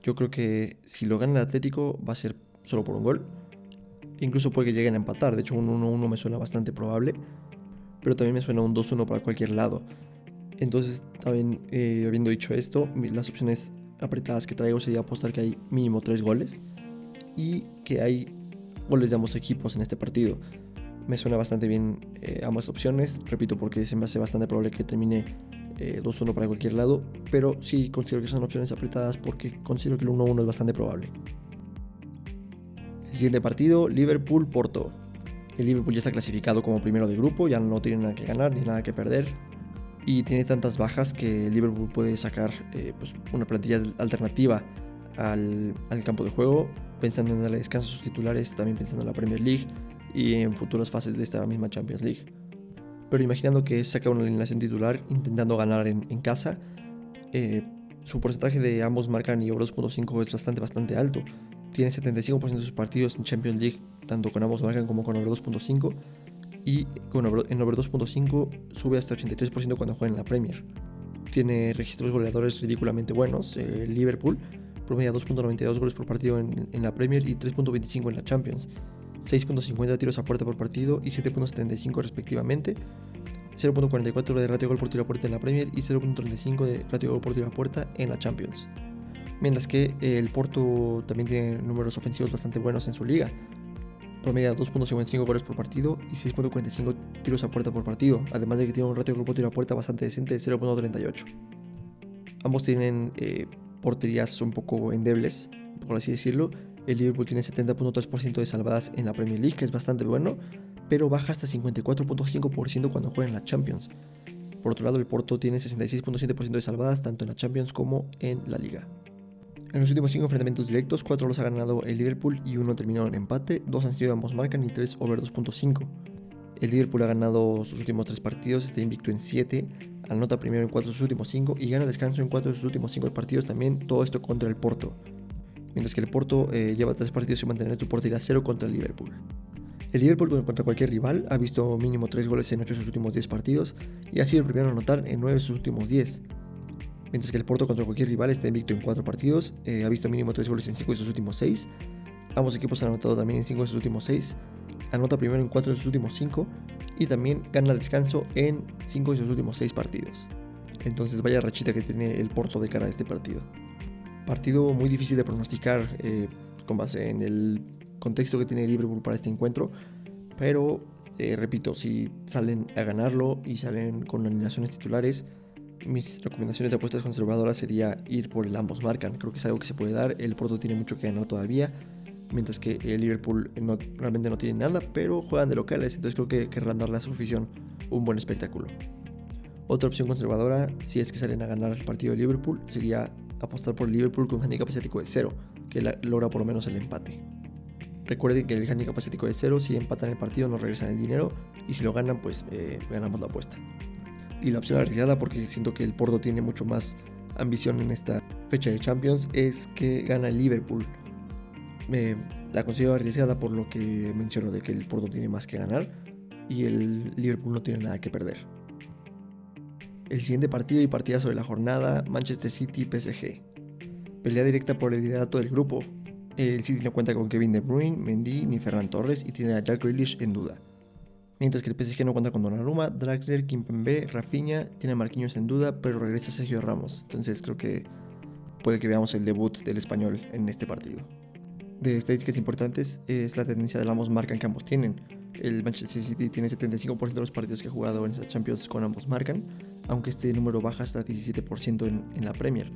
Yo 0.02 0.16
creo 0.16 0.30
que 0.30 0.78
si 0.84 1.06
lo 1.06 1.20
gana 1.20 1.40
el 1.40 1.46
Atlético 1.46 2.00
va 2.08 2.14
a 2.14 2.16
ser 2.16 2.36
solo 2.66 2.84
por 2.84 2.96
un 2.96 3.04
gol. 3.04 3.26
Incluso 4.24 4.52
puede 4.52 4.68
que 4.68 4.74
lleguen 4.74 4.94
a 4.94 4.98
empatar. 4.98 5.36
De 5.36 5.42
hecho, 5.42 5.56
un 5.56 5.68
1-1 5.68 6.08
me 6.08 6.16
suena 6.16 6.38
bastante 6.38 6.72
probable. 6.72 7.14
Pero 8.02 8.16
también 8.16 8.36
me 8.36 8.42
suena 8.42 8.62
un 8.62 8.74
2-1 8.74 9.06
para 9.06 9.22
cualquier 9.22 9.50
lado. 9.52 9.82
Entonces, 10.58 11.04
también 11.22 11.60
eh, 11.72 12.06
habiendo 12.08 12.30
dicho 12.30 12.54
esto, 12.54 12.88
las 12.96 13.30
opciones 13.30 13.74
apretadas 14.00 14.48
que 14.48 14.56
traigo 14.56 14.80
sería 14.80 15.02
apostar 15.02 15.34
que 15.34 15.42
hay 15.42 15.58
mínimo 15.70 16.02
3 16.02 16.22
goles 16.22 16.62
y 17.36 17.66
que 17.84 18.02
hay 18.02 18.34
goles 18.90 19.10
de 19.10 19.16
ambos 19.16 19.36
equipos 19.36 19.76
en 19.76 19.82
este 19.82 19.98
partido. 19.98 20.38
Me 21.08 21.18
suena 21.18 21.36
bastante 21.36 21.68
bien 21.68 22.00
eh, 22.22 22.42
ambas 22.46 22.70
opciones, 22.70 23.20
repito, 23.26 23.58
porque 23.58 23.86
se 23.86 23.98
me 23.98 24.06
hace 24.06 24.20
bastante 24.20 24.48
probable 24.48 24.72
que 24.72 24.86
termine 24.86 25.26
2-1 25.78 26.30
eh, 26.30 26.34
para 26.34 26.48
cualquier 26.48 26.74
lado, 26.74 27.02
pero 27.30 27.58
sí 27.62 27.90
considero 27.90 28.22
que 28.22 28.30
son 28.30 28.42
opciones 28.44 28.72
apretadas 28.72 29.18
porque 29.18 29.60
considero 29.64 29.98
que 29.98 30.06
el 30.06 30.12
1-1 30.12 30.42
es 30.42 30.46
bastante 30.46 30.74
probable. 30.74 31.10
Siguiente 33.14 33.42
partido, 33.42 33.88
Liverpool-Porto. 33.88 34.92
El 35.58 35.68
Liverpool 35.68 35.94
ya 35.94 36.00
está 36.00 36.12
clasificado 36.12 36.64
como 36.64 36.82
primero 36.82 37.08
de 37.08 37.16
grupo, 37.16 37.48
ya 37.48 37.60
no 37.60 37.80
tiene 37.80 38.02
nada 38.02 38.16
que 38.16 38.26
ganar 38.26 38.56
ni 38.56 38.62
nada 38.62 38.82
que 38.82 38.92
perder. 38.92 39.28
Y 40.06 40.24
tiene 40.24 40.44
tantas 40.46 40.78
bajas 40.80 41.14
que 41.14 41.50
Liverpool 41.50 41.90
puede 41.94 42.18
sacar 42.18 42.52
eh, 42.74 42.94
pues, 42.98 43.14
una 43.32 43.46
plantilla 43.46 43.82
alternativa 44.00 44.64
al, 45.16 45.74
al 45.92 46.04
campo 46.04 46.24
de 46.24 46.32
juego 46.32 46.68
pensando 47.00 47.34
en 47.34 47.42
darle 47.42 47.58
descanso 47.58 47.88
a 47.88 47.92
sus 47.92 48.02
titulares, 48.02 48.56
también 48.56 48.78
pensando 48.78 49.04
en 49.04 49.08
la 49.08 49.14
Premier 49.14 49.40
League 49.40 49.68
y 50.14 50.34
en 50.36 50.54
futuras 50.54 50.90
fases 50.90 51.16
de 51.16 51.24
esta 51.24 51.46
misma 51.46 51.70
Champions 51.70 52.02
League. 52.02 52.26
Pero 53.12 53.24
imaginando 53.24 53.64
que 53.64 53.84
saca 53.84 54.10
una 54.10 54.22
alineación 54.22 54.58
titular 54.58 55.04
intentando 55.10 55.56
ganar 55.56 55.86
en, 55.88 56.22
casa, 56.22 56.58
eh, 57.32 57.64
su 58.04 58.20
porcentaje 58.20 58.60
de 58.60 58.82
ambos 58.82 59.08
marcan 59.08 59.44
y 59.44 59.52
over 59.52 59.68
2.5 59.68 60.22
es 60.24 60.32
bastante, 60.32 60.62
bastante 60.62 60.96
alto. 60.96 61.24
Tiene 61.74 61.92
75% 61.92 62.56
de 62.56 62.62
sus 62.62 62.72
partidos 62.72 63.16
en 63.16 63.24
Champions 63.24 63.60
League, 63.60 63.80
tanto 64.08 64.32
con 64.32 64.44
ambos 64.44 64.64
marcan 64.64 64.88
como 64.88 65.04
con 65.04 65.18
over 65.18 65.28
2.5. 65.28 65.96
Y 66.66 66.86
con 67.12 67.26
en 67.26 67.62
over 67.62 67.76
2.5 67.76 68.74
sube 68.74 68.98
hasta 68.98 69.16
83% 69.16 69.76
cuando 69.76 69.96
juega 69.96 70.12
en 70.12 70.18
la 70.18 70.24
Premier. 70.24 70.64
Tiene 71.32 71.74
registros 71.74 72.12
goleadores 72.12 72.62
ridículamente 72.62 73.12
buenos. 73.12 73.58
Eh, 73.58 73.86
Liverpool 73.88 74.38
promedia 74.86 75.12
2.92 75.12 75.80
goles 75.80 75.94
por 75.94 76.06
partido 76.06 76.40
en, 76.40 76.82
la 76.82 76.94
Premier 76.94 77.28
y 77.28 77.36
3.25 77.36 78.10
en 78.10 78.16
la 78.16 78.24
Champions, 78.24 78.70
6.50 79.20 79.98
tiros 79.98 80.18
a 80.18 80.26
puerta 80.26 80.46
por 80.46 80.58
partido 80.58 81.02
y 81.04 81.10
7.75 81.10 82.02
respectivamente, 82.02 82.76
0.44 83.58 84.34
de 84.34 84.48
ratio 84.48 84.68
gol 84.68 84.78
por 84.78 84.90
tiro 84.90 85.04
a 85.04 85.08
puerta 85.08 85.28
en 85.28 85.34
la 85.34 85.40
Premier 85.40 85.68
y 85.74 85.82
0.35 85.82 86.66
de 86.66 86.86
ratio 86.92 87.12
gol 87.12 87.22
por 87.22 87.34
tiro 87.34 87.48
a 87.48 87.52
puerta 87.52 87.88
en 87.96 88.10
la 88.10 88.20
Champions. 88.20 88.68
Mientras 89.42 89.68
que 89.68 89.96
el 90.02 90.30
Porto 90.30 91.04
también 91.06 91.28
tiene 91.28 91.62
números 91.62 91.98
ofensivos 91.98 92.32
bastante 92.32 92.60
buenos 92.60 92.88
en 92.88 92.94
su 92.94 93.04
liga. 93.04 93.30
Promedia 94.22 94.56
2.55 94.56 95.26
goles 95.26 95.44
por 95.44 95.56
partido 95.56 96.00
y 96.10 96.16
6.45 96.16 96.96
tiros 97.24 97.44
a 97.44 97.52
puerta 97.52 97.72
por 97.72 97.84
partido, 97.84 98.24
además 98.32 98.58
de 98.58 98.68
que 98.68 98.74
tiene 98.74 98.90
un 98.90 98.96
ratio 98.96 99.16
gol 99.16 99.26
por 99.26 99.36
tiro 99.36 99.50
a 99.50 99.52
puerta 99.52 99.76
bastante 99.76 100.06
decente 100.06 100.34
de 100.34 100.40
0.38. 100.40 101.26
Ambos 102.46 102.64
tienen 102.64 103.12
eh, 103.18 103.48
porterías 103.82 104.42
un 104.42 104.52
poco 104.52 104.94
endebles, 104.94 105.50
por 105.86 105.98
así 105.98 106.12
decirlo. 106.12 106.52
El 106.88 106.98
Liverpool 106.98 107.26
tiene 107.26 107.42
70.3% 107.42 108.34
de 108.34 108.46
salvadas 108.46 108.92
en 108.96 109.06
la 109.06 109.14
Premier 109.14 109.40
League, 109.40 109.56
que 109.56 109.66
es 109.66 109.72
bastante 109.72 110.06
bueno, 110.06 110.38
pero 110.90 111.10
baja 111.10 111.32
hasta 111.32 111.48
54.5% 111.48 112.92
cuando 112.92 113.12
juega 113.12 113.30
en 113.30 113.36
la 113.36 113.44
Champions. 113.44 113.90
Por 114.62 114.72
otro 114.72 114.86
lado, 114.86 114.98
el 114.98 115.06
Porto 115.06 115.38
tiene 115.40 115.58
66.7% 115.58 116.50
de 116.50 116.62
salvadas 116.62 117.02
tanto 117.02 117.26
en 117.26 117.30
la 117.30 117.36
Champions 117.36 117.74
como 117.74 118.10
en 118.20 118.50
la 118.50 118.58
Liga. 118.58 118.88
En 119.74 119.82
los 119.82 119.90
últimos 119.90 120.12
5 120.12 120.26
enfrentamientos 120.26 120.68
directos, 120.68 121.04
4 121.04 121.28
los 121.28 121.40
ha 121.40 121.44
ganado 121.44 121.82
el 121.82 121.98
Liverpool 121.98 122.40
y 122.46 122.58
uno 122.58 122.76
terminó 122.76 123.08
en 123.08 123.16
empate, 123.16 123.64
2 123.66 123.86
han 123.86 123.94
sido 123.94 124.14
ambos 124.14 124.36
marcan 124.36 124.64
y 124.64 124.68
3 124.68 124.98
over 125.00 125.20
2.5. 125.20 125.88
El 126.62 126.70
Liverpool 126.70 127.02
ha 127.02 127.08
ganado 127.08 127.66
sus 127.66 127.80
últimos 127.80 128.06
3 128.06 128.20
partidos, 128.20 128.66
está 128.66 128.82
invicto 128.82 129.10
en 129.10 129.20
7, 129.20 129.68
anota 130.10 130.40
primero 130.40 130.62
en 130.62 130.70
4 130.70 130.92
de 130.92 130.94
sus 130.94 131.02
últimos 131.02 131.28
5 131.30 131.56
y 131.58 131.72
gana 131.72 131.88
descanso 131.88 132.22
en 132.22 132.30
4 132.30 132.52
de 132.52 132.56
sus 132.56 132.66
últimos 132.66 132.92
5 132.92 133.12
partidos 133.16 133.48
también, 133.48 133.80
todo 133.80 134.04
esto 134.04 134.22
contra 134.22 134.48
el 134.48 134.56
Porto. 134.56 134.94
Mientras 135.74 135.96
que 135.96 136.02
el 136.02 136.08
Porto 136.08 136.50
eh, 136.54 136.76
lleva 136.78 136.94
3 136.94 137.10
partidos 137.10 137.40
sin 137.40 137.50
mantener 137.50 137.80
su 137.80 137.88
portería 137.88 138.20
0 138.20 138.44
contra 138.44 138.68
el 138.68 138.76
Liverpool. 138.76 139.10
El 139.92 140.02
Liverpool 140.02 140.46
contra 140.46 140.64
cualquier 140.64 140.92
rival 140.92 141.26
ha 141.32 141.38
visto 141.38 141.80
mínimo 141.80 142.08
3 142.08 142.28
goles 142.28 142.52
en 142.52 142.62
8 142.62 142.70
de 142.70 142.76
sus 142.76 142.86
últimos 142.86 143.16
10 143.16 143.28
partidos 143.28 143.76
y 144.12 144.20
ha 144.20 144.26
sido 144.28 144.42
el 144.42 144.46
primero 144.46 144.70
a 144.70 144.72
anotar 144.72 145.08
en 145.08 145.20
9 145.20 145.34
de 145.34 145.40
sus 145.40 145.56
últimos 145.56 145.90
10. 145.90 146.22
Mientras 147.14 147.32
que 147.32 147.38
el 147.38 147.46
Porto 147.46 147.66
contra 147.66 147.86
cualquier 147.86 148.10
rival 148.10 148.30
está 148.30 148.50
invicto 148.50 148.74
en 148.74 148.82
4 148.82 149.06
partidos, 149.06 149.56
eh, 149.64 149.86
ha 149.86 149.90
visto 149.90 150.10
mínimo 150.10 150.34
3 150.34 150.50
goles 150.50 150.68
en 150.68 150.76
5 150.76 150.92
de 150.92 150.98
sus 150.98 151.08
últimos 151.08 151.38
6. 151.38 151.70
Ambos 152.36 152.56
equipos 152.58 152.84
han 152.84 152.90
anotado 152.90 153.16
también 153.16 153.40
en 153.40 153.46
5 153.46 153.62
de 153.62 153.68
sus 153.68 153.76
últimos 153.76 154.04
6 154.04 154.36
anota 154.92 155.18
primero 155.18 155.42
en 155.42 155.48
4 155.48 155.72
de 155.72 155.78
sus 155.78 155.88
últimos 155.88 156.14
5 156.14 156.48
y 157.00 157.08
también 157.08 157.44
gana 157.52 157.72
el 157.72 157.80
descanso 157.80 158.26
en 158.36 158.64
5 158.86 159.12
de 159.12 159.18
sus 159.18 159.30
últimos 159.30 159.58
6 159.58 159.74
partidos. 159.74 160.28
Entonces 160.86 161.22
vaya 161.22 161.40
rachita 161.40 161.74
que 161.74 161.82
tiene 161.82 162.20
el 162.20 162.30
Porto 162.30 162.60
de 162.60 162.70
cara 162.70 162.86
a 162.86 162.90
este 162.90 163.06
partido. 163.06 163.42
Partido 164.26 164.74
muy 164.74 164.90
difícil 164.90 165.18
de 165.18 165.24
pronosticar 165.24 165.98
eh, 166.00 166.28
con 166.66 166.78
base 166.78 167.10
en 167.10 167.22
el 167.22 167.62
contexto 168.00 168.38
que 168.38 168.46
tiene 168.46 168.68
Liverpool 168.68 169.02
para 169.02 169.16
este 169.16 169.30
encuentro, 169.30 169.72
pero 170.38 170.84
eh, 171.18 171.36
repito, 171.36 171.74
si 171.74 172.10
salen 172.26 172.68
a 172.76 172.84
ganarlo 172.84 173.42
y 173.46 173.58
salen 173.58 174.06
con 174.06 174.26
alineaciones 174.26 174.72
titulares, 174.72 175.26
mis 175.88 176.22
recomendaciones 176.24 176.72
de 176.72 176.78
apuestas 176.78 177.02
conservadoras 177.02 177.58
sería 177.58 177.98
ir 178.08 178.30
por 178.30 178.46
el 178.46 178.56
ambos 178.56 178.84
marcan. 178.84 179.18
Creo 179.18 179.32
que 179.32 179.38
es 179.38 179.46
algo 179.46 179.60
que 179.60 179.68
se 179.68 179.74
puede 179.74 179.92
dar. 179.92 180.16
El 180.20 180.36
Porto 180.36 180.60
tiene 180.60 180.76
mucho 180.76 180.98
que 180.98 181.08
ganar 181.08 181.26
todavía 181.26 181.72
mientras 182.34 182.60
que 182.60 182.80
el 182.84 183.02
Liverpool 183.02 183.52
realmente 183.98 184.30
no 184.30 184.38
tiene 184.38 184.60
nada, 184.60 184.80
pero 184.94 185.22
juegan 185.22 185.50
de 185.50 185.56
locales, 185.56 185.96
entonces 185.96 186.16
creo 186.16 186.28
que 186.28 186.50
querrán 186.50 186.78
darle 186.78 186.98
a 186.98 187.00
su 187.00 187.12
afición 187.12 187.48
un 187.90 188.04
buen 188.04 188.18
espectáculo. 188.18 188.68
Otra 189.68 189.88
opción 189.88 190.08
conservadora, 190.08 190.70
si 190.80 191.00
es 191.00 191.12
que 191.12 191.18
salen 191.18 191.42
a 191.42 191.46
ganar 191.46 191.72
el 191.72 191.86
partido 191.86 192.12
de 192.12 192.18
Liverpool, 192.18 192.60
sería 192.68 193.12
apostar 193.40 193.76
por 193.76 193.88
el 193.88 193.94
Liverpool 193.94 194.28
con 194.28 194.40
un 194.40 194.44
handicap 194.44 194.68
asiático 194.68 195.00
de 195.00 195.06
0, 195.06 195.34
que 195.70 195.98
logra 196.02 196.30
por 196.30 196.40
lo 196.42 196.46
menos 196.46 196.68
el 196.68 196.76
empate. 196.76 197.20
Recuerden 198.06 198.46
que 198.46 198.56
el 198.56 198.70
handicap 198.70 198.98
asiático 198.98 199.28
de 199.28 199.34
0, 199.34 199.60
si 199.60 199.76
empatan 199.78 200.10
el 200.10 200.18
partido 200.18 200.50
no 200.50 200.58
regresan 200.58 200.90
el 200.90 200.98
dinero, 200.98 201.32
y 201.68 201.74
si 201.74 201.84
lo 201.84 201.94
ganan, 201.94 202.22
pues 202.22 202.46
eh, 202.52 202.80
ganamos 202.90 203.20
la 203.22 203.28
apuesta. 203.28 203.58
Y 204.44 204.52
la 204.52 204.60
opción 204.60 204.80
arriesgada, 204.80 205.18
porque 205.18 205.48
siento 205.48 205.74
que 205.74 205.84
el 205.84 205.94
Porto 205.94 206.20
tiene 206.20 206.42
mucho 206.42 206.66
más 206.66 206.98
ambición 207.38 207.82
en 207.82 207.90
esta 207.90 208.22
fecha 208.50 208.70
de 208.70 208.78
Champions, 208.78 209.30
es 209.34 209.70
que 209.76 210.04
gana 210.04 210.28
el 210.28 210.38
Liverpool 210.38 210.86
me 211.90 212.16
la 212.54 212.64
considero 212.64 212.94
arriesgada 212.94 213.40
por 213.40 213.52
lo 213.52 213.70
que 213.70 213.80
menciono 214.16 214.52
de 214.52 214.62
que 214.62 214.72
el 214.72 214.86
Porto 214.86 215.08
tiene 215.08 215.28
más 215.28 215.48
que 215.48 215.58
ganar 215.58 215.90
y 216.50 216.66
el 216.66 217.14
Liverpool 217.16 217.54
no 217.54 217.62
tiene 217.62 217.84
nada 217.84 218.00
que 218.00 218.10
perder. 218.10 218.38
El 220.10 220.22
siguiente 220.22 220.50
partido 220.50 220.82
y 220.82 220.88
partida 220.88 221.20
sobre 221.20 221.36
la 221.36 221.44
jornada, 221.44 222.04
Manchester 222.08 222.52
City-PSG. 222.52 223.42
Pelea 224.22 224.44
directa 224.44 224.78
por 224.78 224.94
el 224.94 225.02
liderato 225.02 225.40
del 225.40 225.50
grupo. 225.50 225.80
El 226.38 226.64
City 226.64 226.84
no 226.84 226.92
cuenta 226.92 227.14
con 227.14 227.30
Kevin 227.30 227.52
De 227.52 227.62
Bruyne, 227.62 227.98
Mendy 227.98 228.46
ni 228.46 228.60
Ferran 228.60 228.90
Torres 228.90 229.26
y 229.28 229.32
tiene 229.32 229.54
a 229.54 229.64
Jack 229.64 229.84
Grealish 229.84 230.22
en 230.22 230.34
duda. 230.34 230.58
Mientras 231.44 231.62
que 231.62 231.70
el 231.70 231.76
PSG 231.76 232.06
no 232.06 232.14
cuenta 232.14 232.32
con 232.32 232.42
Donnarumma, 232.42 232.90
Draxler, 232.90 233.46
Kimpembe, 233.46 234.08
Rafinha, 234.08 234.70
tiene 234.78 234.94
a 234.94 234.96
Marquinhos 234.96 235.36
en 235.36 235.46
duda, 235.46 235.82
pero 235.82 236.00
regresa 236.00 236.32
Sergio 236.32 236.62
Ramos. 236.62 237.02
Entonces 237.04 237.42
creo 237.42 237.58
que 237.58 237.84
puede 238.64 238.80
que 238.80 238.88
veamos 238.88 239.14
el 239.14 239.26
debut 239.26 239.58
del 239.64 239.76
español 239.76 240.22
en 240.32 240.48
este 240.48 240.66
partido 240.66 241.06
de 241.84 241.98
estadísticas 241.98 242.38
importantes 242.38 243.02
es 243.08 243.36
la 243.36 243.44
tendencia 243.44 243.80
de 243.80 243.90
ambos 243.90 244.10
marcan 244.10 244.40
que 244.40 244.46
ambos 244.46 244.64
tienen. 244.64 245.02
El 245.42 245.64
Manchester 245.64 246.02
City 246.02 246.30
tiene 246.30 246.48
75% 246.48 247.14
de 247.14 247.20
los 247.20 247.32
partidos 247.32 247.62
que 247.62 247.68
ha 247.68 247.72
jugado 247.72 248.06
en 248.06 248.14
esa 248.14 248.26
Champions 248.26 248.70
con 248.70 248.84
ambos 248.84 249.08
marcan, 249.08 249.44
aunque 249.90 250.10
este 250.10 250.32
número 250.32 250.62
baja 250.62 250.84
hasta 250.84 251.04
17% 251.04 251.88
en, 252.16 252.26
la 252.26 252.32
Premier. 252.32 252.72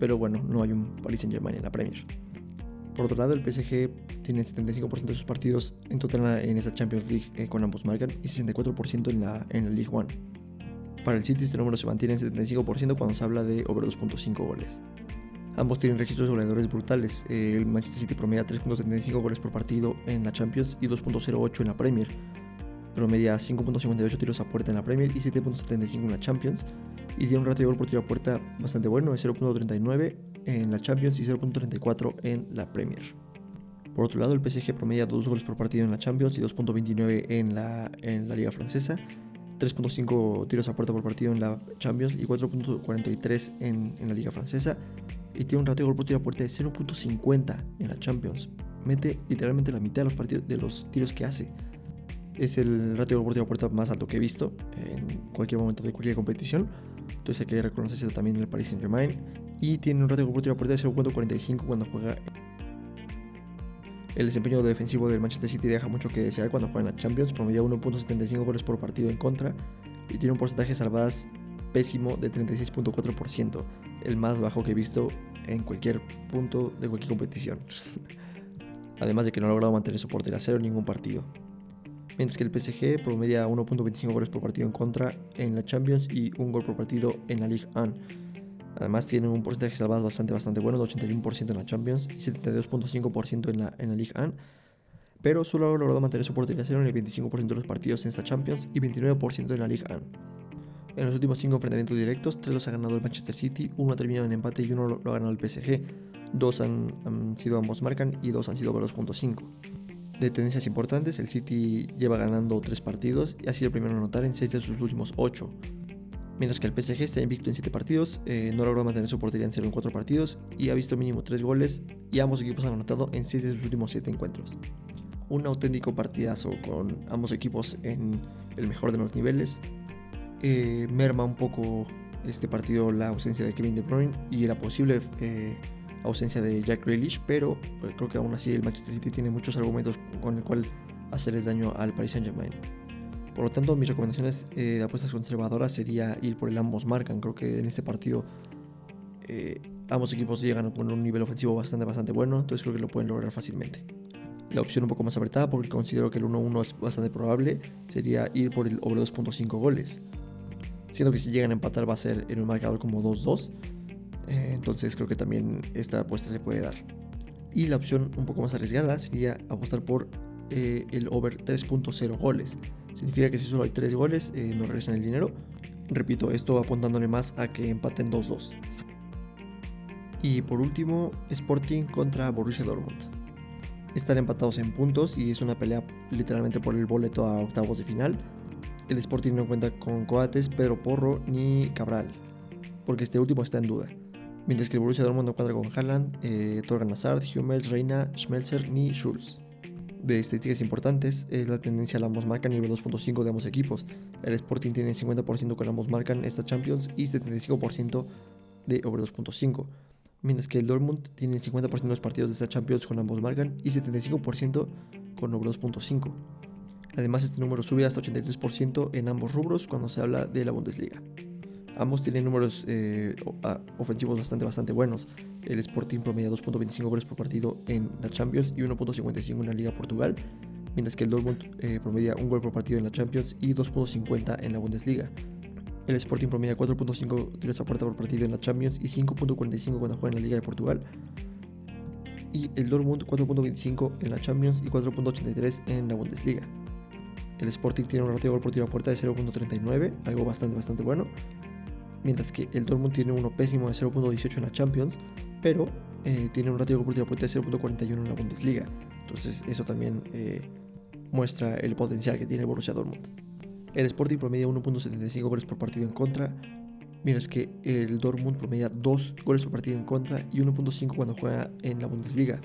Pero 0.00 0.18
bueno, 0.18 0.42
no 0.42 0.62
hay 0.62 0.72
un 0.72 0.96
Paris 0.96 1.20
Saint 1.20 1.32
Germain 1.32 1.54
en 1.54 1.62
la 1.62 1.70
Premier. 1.70 2.04
Por 2.98 3.04
otro 3.04 3.16
lado, 3.16 3.32
el 3.32 3.44
PSG 3.44 4.22
tiene 4.22 4.42
75% 4.42 5.04
de 5.04 5.14
sus 5.14 5.22
partidos 5.22 5.76
en 5.88 6.00
total 6.00 6.40
en 6.44 6.58
esta 6.58 6.74
Champions 6.74 7.08
League 7.08 7.26
eh, 7.36 7.46
con 7.46 7.62
ambos 7.62 7.84
marcan 7.84 8.10
y 8.24 8.26
64% 8.26 9.10
en 9.10 9.20
la, 9.20 9.46
en 9.50 9.66
la 9.66 9.70
League 9.70 9.88
One. 9.92 10.08
Para 11.04 11.16
el 11.16 11.22
City 11.22 11.44
este 11.44 11.56
número 11.58 11.76
se 11.76 11.86
mantiene 11.86 12.14
en 12.14 12.18
75% 12.18 12.98
cuando 12.98 13.14
se 13.14 13.22
habla 13.22 13.44
de 13.44 13.62
over 13.68 13.84
2.5 13.84 14.44
goles. 14.44 14.82
Ambos 15.54 15.78
tienen 15.78 15.96
registros 15.96 16.28
goleadores 16.28 16.68
brutales. 16.68 17.24
Eh, 17.28 17.54
el 17.56 17.66
Manchester 17.66 18.00
City 18.00 18.14
promedia 18.16 18.44
3.75 18.44 19.22
goles 19.22 19.38
por 19.38 19.52
partido 19.52 19.94
en 20.08 20.24
la 20.24 20.32
Champions 20.32 20.76
y 20.80 20.88
2.08 20.88 21.60
en 21.60 21.66
la 21.68 21.76
Premier. 21.76 22.08
Promedia 22.96 23.36
5.58 23.36 24.18
tiros 24.18 24.40
a 24.40 24.44
puerta 24.50 24.72
en 24.72 24.76
la 24.76 24.82
Premier 24.82 25.08
y 25.16 25.20
7.75 25.20 25.94
en 25.94 26.10
la 26.10 26.18
Champions. 26.18 26.66
Y 27.16 27.28
tiene 27.28 27.38
un 27.38 27.44
ratio 27.44 27.60
de 27.60 27.66
gol 27.66 27.76
por 27.76 27.86
tiro 27.86 28.02
a 28.02 28.04
puerta 28.04 28.40
bastante 28.58 28.88
bueno, 28.88 29.12
de 29.12 29.18
0.39 29.18 30.37
en 30.46 30.70
la 30.70 30.80
Champions 30.80 31.20
y 31.20 31.24
0.34 31.24 32.14
en 32.22 32.48
la 32.52 32.72
Premier. 32.72 33.02
Por 33.94 34.04
otro 34.04 34.20
lado, 34.20 34.32
el 34.32 34.40
PSG 34.40 34.74
promedia 34.74 35.06
2 35.06 35.28
goles 35.28 35.42
por 35.42 35.56
partido 35.56 35.84
en 35.84 35.90
la 35.90 35.98
Champions 35.98 36.38
y 36.38 36.40
2.29 36.40 37.26
en 37.30 37.54
la, 37.54 37.90
en 38.00 38.28
la 38.28 38.36
Liga 38.36 38.52
Francesa, 38.52 38.96
3.5 39.58 40.46
tiros 40.46 40.68
a 40.68 40.76
puerta 40.76 40.92
por 40.92 41.02
partido 41.02 41.32
en 41.32 41.40
la 41.40 41.60
Champions 41.78 42.14
y 42.14 42.24
4.43 42.24 43.56
en, 43.60 43.96
en, 43.98 44.08
la 44.08 44.14
Liga 44.14 44.30
Francesa. 44.30 44.76
Y 45.34 45.44
tiene 45.44 45.60
un 45.60 45.66
ratio 45.66 45.84
de 45.84 45.88
gol 45.88 45.96
por 45.96 46.04
tiro 46.04 46.18
a 46.18 46.22
puerta 46.22 46.44
de 46.44 46.48
0.50 46.48 47.56
en 47.78 47.88
la 47.88 47.98
Champions. 47.98 48.48
Mete 48.84 49.18
literalmente 49.28 49.72
la 49.72 49.80
mitad 49.80 50.02
de 50.02 50.04
los, 50.04 50.14
partidos, 50.14 50.46
de 50.46 50.56
los 50.56 50.88
tiros 50.90 51.12
que 51.12 51.24
hace. 51.24 51.52
Es 52.34 52.56
el 52.56 52.96
ratio 52.96 53.16
de 53.16 53.16
gol 53.16 53.24
por 53.24 53.32
tiro 53.34 53.44
a 53.44 53.48
puerta 53.48 53.68
más 53.68 53.90
alto 53.90 54.06
que 54.06 54.16
he 54.16 54.20
visto 54.20 54.52
en 54.76 55.06
cualquier 55.32 55.60
momento 55.60 55.82
de 55.82 55.92
cualquier 55.92 56.14
competición. 56.14 56.68
Entonces 57.10 57.40
hay 57.40 57.46
que 57.46 57.62
reconocerse 57.62 58.06
también 58.08 58.36
en 58.36 58.42
el 58.42 58.48
Paris 58.48 58.68
Saint 58.68 58.80
Germain 58.80 59.10
y 59.60 59.78
tiene 59.78 60.02
un 60.02 60.08
ratio 60.08 60.26
de 60.26 60.50
a 60.50 60.54
puerta 60.54 60.74
de 60.74 60.82
0.45 60.82 61.66
cuando 61.66 61.86
juega. 61.90 62.16
El 64.14 64.26
desempeño 64.26 64.62
defensivo 64.62 65.08
del 65.08 65.20
Manchester 65.20 65.48
City 65.48 65.68
deja 65.68 65.88
mucho 65.88 66.08
que 66.08 66.20
desear 66.22 66.50
cuando 66.50 66.68
juega 66.68 66.88
en 66.88 66.96
la 66.96 67.00
Champions, 67.00 67.32
promedia 67.32 67.62
1.75 67.62 68.44
goles 68.44 68.62
por 68.62 68.78
partido 68.78 69.10
en 69.10 69.16
contra 69.16 69.54
y 70.08 70.18
tiene 70.18 70.32
un 70.32 70.38
porcentaje 70.38 70.70
de 70.70 70.74
salvadas 70.74 71.28
pésimo 71.72 72.16
de 72.16 72.32
36.4%, 72.32 73.64
el 74.04 74.16
más 74.16 74.40
bajo 74.40 74.64
que 74.64 74.72
he 74.72 74.74
visto 74.74 75.08
en 75.46 75.62
cualquier 75.62 76.00
punto 76.30 76.72
de 76.80 76.88
cualquier 76.88 77.10
competición. 77.10 77.60
Además 79.00 79.26
de 79.26 79.32
que 79.32 79.40
no 79.40 79.46
ha 79.46 79.50
logrado 79.50 79.72
mantener 79.72 80.00
su 80.00 80.08
portería 80.08 80.40
cero 80.40 80.56
en 80.56 80.64
ningún 80.64 80.84
partido. 80.84 81.24
Mientras 82.16 82.38
que 82.38 82.44
el 82.44 82.50
PSG 82.50 83.02
promedia 83.02 83.46
1.25 83.46 84.12
goles 84.12 84.28
por 84.28 84.42
partido 84.42 84.66
en 84.66 84.72
contra 84.72 85.12
en 85.34 85.54
la 85.54 85.64
Champions 85.64 86.08
y 86.12 86.32
un 86.38 86.50
gol 86.50 86.64
por 86.64 86.76
partido 86.76 87.14
en 87.28 87.40
la 87.40 87.46
Ligue 87.46 87.66
1 87.74 87.94
Además 88.76 89.06
tiene 89.06 89.28
un 89.28 89.42
porcentaje 89.42 89.76
de 89.76 89.88
bastante, 89.88 90.32
bastante 90.32 90.60
bueno, 90.60 90.78
de 90.78 90.84
81% 90.84 91.50
en 91.50 91.56
la 91.56 91.66
Champions 91.66 92.08
y 92.10 92.18
72.5% 92.18 93.50
en 93.50 93.58
la, 93.58 93.74
en 93.78 93.88
la 93.88 93.96
Ligue 93.96 94.12
1. 94.16 94.32
Pero 95.20 95.42
solo 95.42 95.74
ha 95.74 95.78
logrado 95.78 96.00
mantener 96.00 96.24
su 96.24 96.32
portería 96.32 96.64
cero 96.64 96.80
en 96.80 96.86
el 96.86 96.94
25% 96.94 97.46
de 97.46 97.54
los 97.56 97.64
partidos 97.64 98.04
en 98.04 98.10
esta 98.10 98.22
Champions 98.22 98.68
y 98.72 98.80
29% 98.80 99.50
en 99.50 99.58
la 99.58 99.66
Ligue 99.66 99.84
1. 99.88 100.00
En 100.96 101.06
los 101.06 101.14
últimos 101.14 101.38
5 101.38 101.54
enfrentamientos 101.54 101.96
directos, 101.96 102.40
3 102.40 102.54
los 102.54 102.68
ha 102.68 102.70
ganado 102.70 102.94
el 102.94 103.02
Manchester 103.02 103.34
City, 103.34 103.70
1 103.76 103.92
ha 103.92 103.96
terminado 103.96 104.26
en 104.26 104.32
empate 104.32 104.62
y 104.62 104.70
1 104.70 104.88
lo, 104.88 105.10
ha 105.10 105.12
ganado 105.12 105.30
el 105.30 105.38
PSG. 105.38 105.82
2 106.32 106.60
han, 106.60 107.34
sido 107.36 107.58
ambos 107.58 107.82
marcan 107.82 108.18
y 108.22 108.30
2 108.30 108.48
han 108.48 108.56
sido 108.56 108.72
2.5. 108.74 109.87
De 110.20 110.30
tendencias 110.30 110.66
importantes, 110.66 111.18
el 111.18 111.28
City 111.28 111.86
lleva 111.96 112.16
ganando 112.16 112.60
3 112.60 112.80
partidos 112.80 113.36
y 113.40 113.48
ha 113.48 113.52
sido 113.52 113.68
el 113.68 113.72
primero 113.72 113.92
en 113.92 113.98
anotar 113.98 114.24
en 114.24 114.34
6 114.34 114.52
de 114.52 114.60
sus 114.60 114.80
últimos 114.80 115.12
8 115.16 115.50
mientras 116.38 116.60
que 116.60 116.66
el 116.66 116.72
PSG 116.72 117.02
está 117.02 117.20
invicto 117.20 117.50
en 117.50 117.54
7 117.54 117.70
partidos, 117.70 118.20
eh, 118.26 118.52
no 118.54 118.64
logró 118.64 118.84
mantener 118.84 119.08
su 119.08 119.18
portería 119.18 119.46
en 119.46 119.52
0 119.52 119.66
en 119.66 119.72
4 119.72 119.90
partidos 119.90 120.38
y 120.56 120.70
ha 120.70 120.74
visto 120.74 120.96
mínimo 120.96 121.22
3 121.22 121.42
goles 121.42 121.82
y 122.10 122.20
ambos 122.20 122.40
equipos 122.42 122.64
han 122.64 122.74
anotado 122.74 123.10
en 123.12 123.24
6 123.24 123.42
de 123.42 123.50
sus 123.52 123.64
últimos 123.64 123.90
7 123.90 124.10
encuentros. 124.10 124.56
Un 125.28 125.46
auténtico 125.46 125.94
partidazo 125.94 126.52
con 126.66 127.04
ambos 127.10 127.32
equipos 127.32 127.76
en 127.82 128.18
el 128.56 128.68
mejor 128.68 128.92
de 128.92 128.98
los 128.98 129.14
niveles. 129.14 129.60
Eh, 130.42 130.86
merma 130.90 131.24
un 131.24 131.34
poco 131.34 131.86
este 132.26 132.48
partido 132.48 132.92
la 132.92 133.08
ausencia 133.08 133.44
de 133.44 133.52
Kevin 133.52 133.74
De 133.74 133.82
Bruyne 133.82 134.12
y 134.30 134.46
la 134.46 134.58
posible 134.58 135.00
eh, 135.20 135.56
ausencia 136.08 136.40
de 136.42 136.62
Jack 136.62 136.84
Grealish, 136.84 137.20
pero 137.26 137.58
pues, 137.80 137.94
creo 137.96 138.08
que 138.08 138.18
aún 138.18 138.34
así 138.34 138.52
el 138.52 138.62
Manchester 138.62 138.94
City 138.94 139.10
tiene 139.10 139.30
muchos 139.30 139.56
argumentos 139.56 139.98
con 140.20 140.36
el 140.36 140.42
cual 140.42 140.64
hacerles 141.10 141.44
daño 141.44 141.72
al 141.76 141.92
Paris 141.94 142.12
Saint 142.12 142.26
Germain. 142.26 142.52
Por 143.34 143.44
lo 143.44 143.50
tanto, 143.50 143.76
mis 143.76 143.88
recomendaciones 143.88 144.48
eh, 144.56 144.78
de 144.78 144.82
apuestas 144.82 145.12
conservadoras 145.12 145.70
sería 145.70 146.18
ir 146.22 146.36
por 146.36 146.48
el 146.48 146.58
ambos 146.58 146.86
marcan. 146.86 147.20
Creo 147.20 147.36
que 147.36 147.60
en 147.60 147.66
este 147.66 147.82
partido 147.82 148.24
eh, 149.28 149.60
ambos 149.90 150.12
equipos 150.12 150.40
llegan 150.40 150.70
con 150.70 150.90
un 150.90 151.02
nivel 151.02 151.22
ofensivo 151.22 151.54
bastante, 151.54 151.84
bastante 151.84 152.12
bueno, 152.12 152.40
entonces 152.40 152.62
creo 152.62 152.74
que 152.74 152.80
lo 152.80 152.88
pueden 152.88 153.08
lograr 153.08 153.30
fácilmente. 153.30 153.84
La 154.50 154.62
opción 154.62 154.84
un 154.84 154.88
poco 154.88 155.04
más 155.04 155.16
apretada, 155.16 155.50
porque 155.50 155.68
considero 155.68 156.10
que 156.10 156.18
el 156.18 156.24
1-1 156.24 156.62
es 156.62 156.80
bastante 156.80 157.10
probable, 157.10 157.60
sería 157.88 158.30
ir 158.34 158.50
por 158.50 158.66
el 158.66 158.78
over 158.80 158.98
2.5 158.98 159.46
goles. 159.58 160.00
Siendo 160.90 161.12
que 161.12 161.18
si 161.18 161.30
llegan 161.30 161.50
a 161.50 161.54
empatar 161.54 161.88
va 161.88 161.94
a 161.94 161.98
ser 161.98 162.24
en 162.28 162.40
un 162.40 162.46
marcador 162.46 162.78
como 162.78 163.02
2-2. 163.02 163.52
Eh, 164.58 164.64
entonces 164.68 164.96
creo 164.96 165.08
que 165.08 165.16
también 165.16 165.62
esta 165.74 166.00
apuesta 166.00 166.30
se 166.30 166.40
puede 166.40 166.60
dar. 166.60 166.74
Y 167.54 167.66
la 167.66 167.76
opción 167.76 168.10
un 168.16 168.26
poco 168.26 168.42
más 168.42 168.54
arriesgada 168.54 168.98
sería 168.98 169.38
apostar 169.48 169.82
por 169.82 170.08
el 170.50 171.08
over 171.10 171.44
3.0 171.44 172.18
goles. 172.18 172.58
Significa 172.94 173.30
que 173.30 173.38
si 173.38 173.46
solo 173.46 173.62
hay 173.62 173.70
3 173.70 173.94
goles, 173.94 174.32
eh, 174.34 174.52
no 174.56 174.64
regresan 174.64 174.94
el 174.94 175.02
dinero. 175.02 175.30
Repito, 175.88 176.32
esto 176.32 176.58
apuntándole 176.58 177.06
más 177.06 177.32
a 177.36 177.52
que 177.52 177.70
empaten 177.70 178.10
2-2. 178.10 178.54
Y 180.20 180.42
por 180.42 180.60
último, 180.60 181.12
Sporting 181.30 181.84
contra 181.84 182.28
Borussia 182.30 182.64
Dortmund. 182.64 182.98
Están 183.94 184.18
empatados 184.18 184.58
en 184.58 184.72
puntos 184.72 185.16
y 185.16 185.30
es 185.30 185.40
una 185.40 185.56
pelea 185.56 185.84
literalmente 186.10 186.58
por 186.58 186.74
el 186.74 186.86
boleto 186.86 187.24
a 187.24 187.38
octavos 187.40 187.78
de 187.78 187.84
final. 187.84 188.18
El 188.88 188.98
Sporting 188.98 189.34
no 189.34 189.46
cuenta 189.46 189.70
con 189.70 190.04
Coates, 190.04 190.48
Pedro 190.48 190.82
Porro 190.82 191.22
ni 191.26 191.70
Cabral, 191.74 192.08
porque 192.84 193.04
este 193.04 193.18
último 193.18 193.42
está 193.42 193.58
en 193.58 193.64
duda. 193.64 193.86
Mientras 194.46 194.70
que 194.70 194.76
el 194.76 194.80
Borussia 194.80 195.04
Dortmund 195.04 195.28
no 195.28 195.34
cuadra 195.34 195.52
con 195.52 195.66
Haaland, 195.74 196.16
eh, 196.22 196.62
Torgan 196.66 196.90
Hazard, 196.92 197.22
Hummels, 197.36 197.68
Reina, 197.68 198.10
Schmelzer 198.16 198.70
ni 198.70 198.92
Schulz 198.92 199.40
de 200.02 200.18
estadísticas 200.18 200.60
importantes 200.60 201.26
es 201.30 201.48
la 201.48 201.58
tendencia 201.58 202.00
a 202.00 202.04
ambos 202.04 202.26
marcan 202.26 202.52
nivel 202.52 202.70
2.5 202.70 203.22
de 203.22 203.28
ambos 203.28 203.46
equipos. 203.46 203.86
El 204.22 204.32
Sporting 204.34 204.72
tiene 204.72 204.92
50% 204.92 205.56
con 205.56 205.68
ambos 205.68 205.88
marcan 205.88 206.24
esta 206.24 206.44
Champions 206.44 206.90
y 206.96 207.04
75% 207.04 208.06
de 208.66 208.80
over 208.84 209.00
2.5. 209.00 209.66
Mientras 210.22 210.48
que 210.48 210.58
el 210.58 210.66
Dortmund 210.66 211.08
tiene 211.14 211.36
50% 211.36 211.82
de 211.82 211.88
los 211.88 212.00
partidos 212.00 212.30
de 212.30 212.32
esta 212.32 212.48
Champions 212.48 212.86
con 212.86 212.98
ambos 212.98 213.20
marcan 213.20 213.58
y 213.62 213.70
75% 213.70 214.66
con 215.20 215.34
over 215.34 215.48
2.5. 215.48 216.12
Además 216.96 217.24
este 217.24 217.40
número 217.40 217.62
sube 217.62 217.84
hasta 217.84 218.00
83% 218.00 218.90
en 218.94 219.08
ambos 219.08 219.32
rubros 219.34 219.68
cuando 219.68 219.88
se 219.88 220.00
habla 220.00 220.24
de 220.24 220.44
la 220.44 220.52
Bundesliga. 220.52 221.00
Ambos 221.78 222.02
tienen 222.02 222.24
números 222.24 222.64
eh, 222.66 223.14
ofensivos 223.78 224.18
bastante, 224.18 224.44
bastante 224.44 224.72
buenos. 224.72 225.06
El 225.42 225.60
Sporting 225.60 226.00
promedia 226.00 226.28
2.25 226.28 226.88
goles 226.88 227.04
por 227.04 227.16
partido 227.16 227.56
en 227.68 227.88
la 228.02 228.10
Champions 228.10 228.52
y 228.56 228.62
1.55 228.62 229.40
en 229.40 229.46
la 229.46 229.52
Liga 229.52 229.70
Portugal, 229.70 230.16
mientras 230.74 230.96
que 230.96 231.04
el 231.04 231.10
Dortmund 231.10 231.56
eh, 231.60 231.78
promedia 231.80 232.16
un 232.16 232.28
gol 232.28 232.40
por 232.40 232.52
partido 232.52 232.78
en 232.78 232.84
la 232.84 232.90
Champions 232.90 233.36
y 233.40 233.54
2.50 233.54 234.42
en 234.42 234.52
la 234.52 234.58
Bundesliga. 234.58 235.08
El 235.86 235.94
Sporting 235.94 236.26
promedia 236.26 236.56
4.5 236.56 237.38
tiros 237.38 237.60
a 237.60 237.64
puerta 237.64 237.84
por 237.86 237.94
partido 237.94 238.24
en 238.24 238.32
la 238.32 238.40
Champions 238.40 238.80
y 238.82 238.88
5.45 238.88 239.78
cuando 239.78 239.96
juega 239.98 240.08
en 240.08 240.14
la 240.16 240.20
Liga 240.20 240.34
de 240.34 240.42
Portugal. 240.42 240.82
Y 242.32 242.50
el 242.56 242.68
Dortmund 242.68 243.04
4.25 243.04 244.04
en 244.04 244.10
la 244.10 244.18
Champions 244.18 244.62
y 244.66 244.68
4.83 244.68 245.62
en 245.68 245.86
la 245.86 245.94
Bundesliga. 245.94 246.42
El 247.38 247.46
Sporting 247.46 247.84
tiene 247.84 248.04
un 248.04 248.10
ratio 248.10 248.24
de 248.24 248.28
gol 248.30 248.40
por 248.40 248.50
tiro 248.50 248.66
a 248.66 248.68
puerta 248.68 248.90
de 248.90 248.96
0.39, 248.96 249.92
algo 250.06 250.24
bastante 250.24 250.56
bastante 250.56 250.82
bueno 250.82 251.06
mientras 252.04 252.32
que 252.32 252.48
el 252.52 252.64
Dortmund 252.64 252.94
tiene 252.94 253.12
uno 253.12 253.30
pésimo 253.34 253.68
de 253.68 253.74
0.18 253.74 254.36
en 254.36 254.42
la 254.42 254.52
Champions, 254.52 254.98
pero 255.42 255.68
eh, 256.04 256.28
tiene 256.32 256.50
un 256.50 256.58
ratio 256.58 256.78
de 256.78 256.94
de 256.94 257.04
puerta 257.04 257.26
de 257.26 257.32
0.41 257.32 257.92
en 257.92 258.04
la 258.08 258.14
Bundesliga. 258.14 258.68
Entonces 259.00 259.42
eso 259.48 259.64
también 259.64 260.02
eh, 260.12 260.42
muestra 261.12 261.56
el 261.56 261.74
potencial 261.74 262.18
que 262.18 262.26
tiene 262.26 262.44
Borussia 262.44 262.74
Dortmund. 262.74 263.08
El 263.74 263.86
Sporting 263.86 264.18
promedia 264.18 264.46
1.75 264.46 265.22
goles 265.22 265.44
por 265.44 265.58
partido 265.58 265.86
en 265.86 265.92
contra, 265.92 266.34
mientras 267.04 267.28
que 267.28 267.50
el 267.62 267.98
Dortmund 268.00 268.36
promedia 268.36 268.68
2 268.68 269.16
goles 269.24 269.42
por 269.44 269.52
partido 269.52 269.76
en 269.76 269.84
contra 269.84 270.20
y 270.32 270.40
1.5 270.40 270.94
cuando 270.94 271.14
juega 271.14 271.50
en 271.62 271.80
la 271.80 271.86
Bundesliga. 271.86 272.40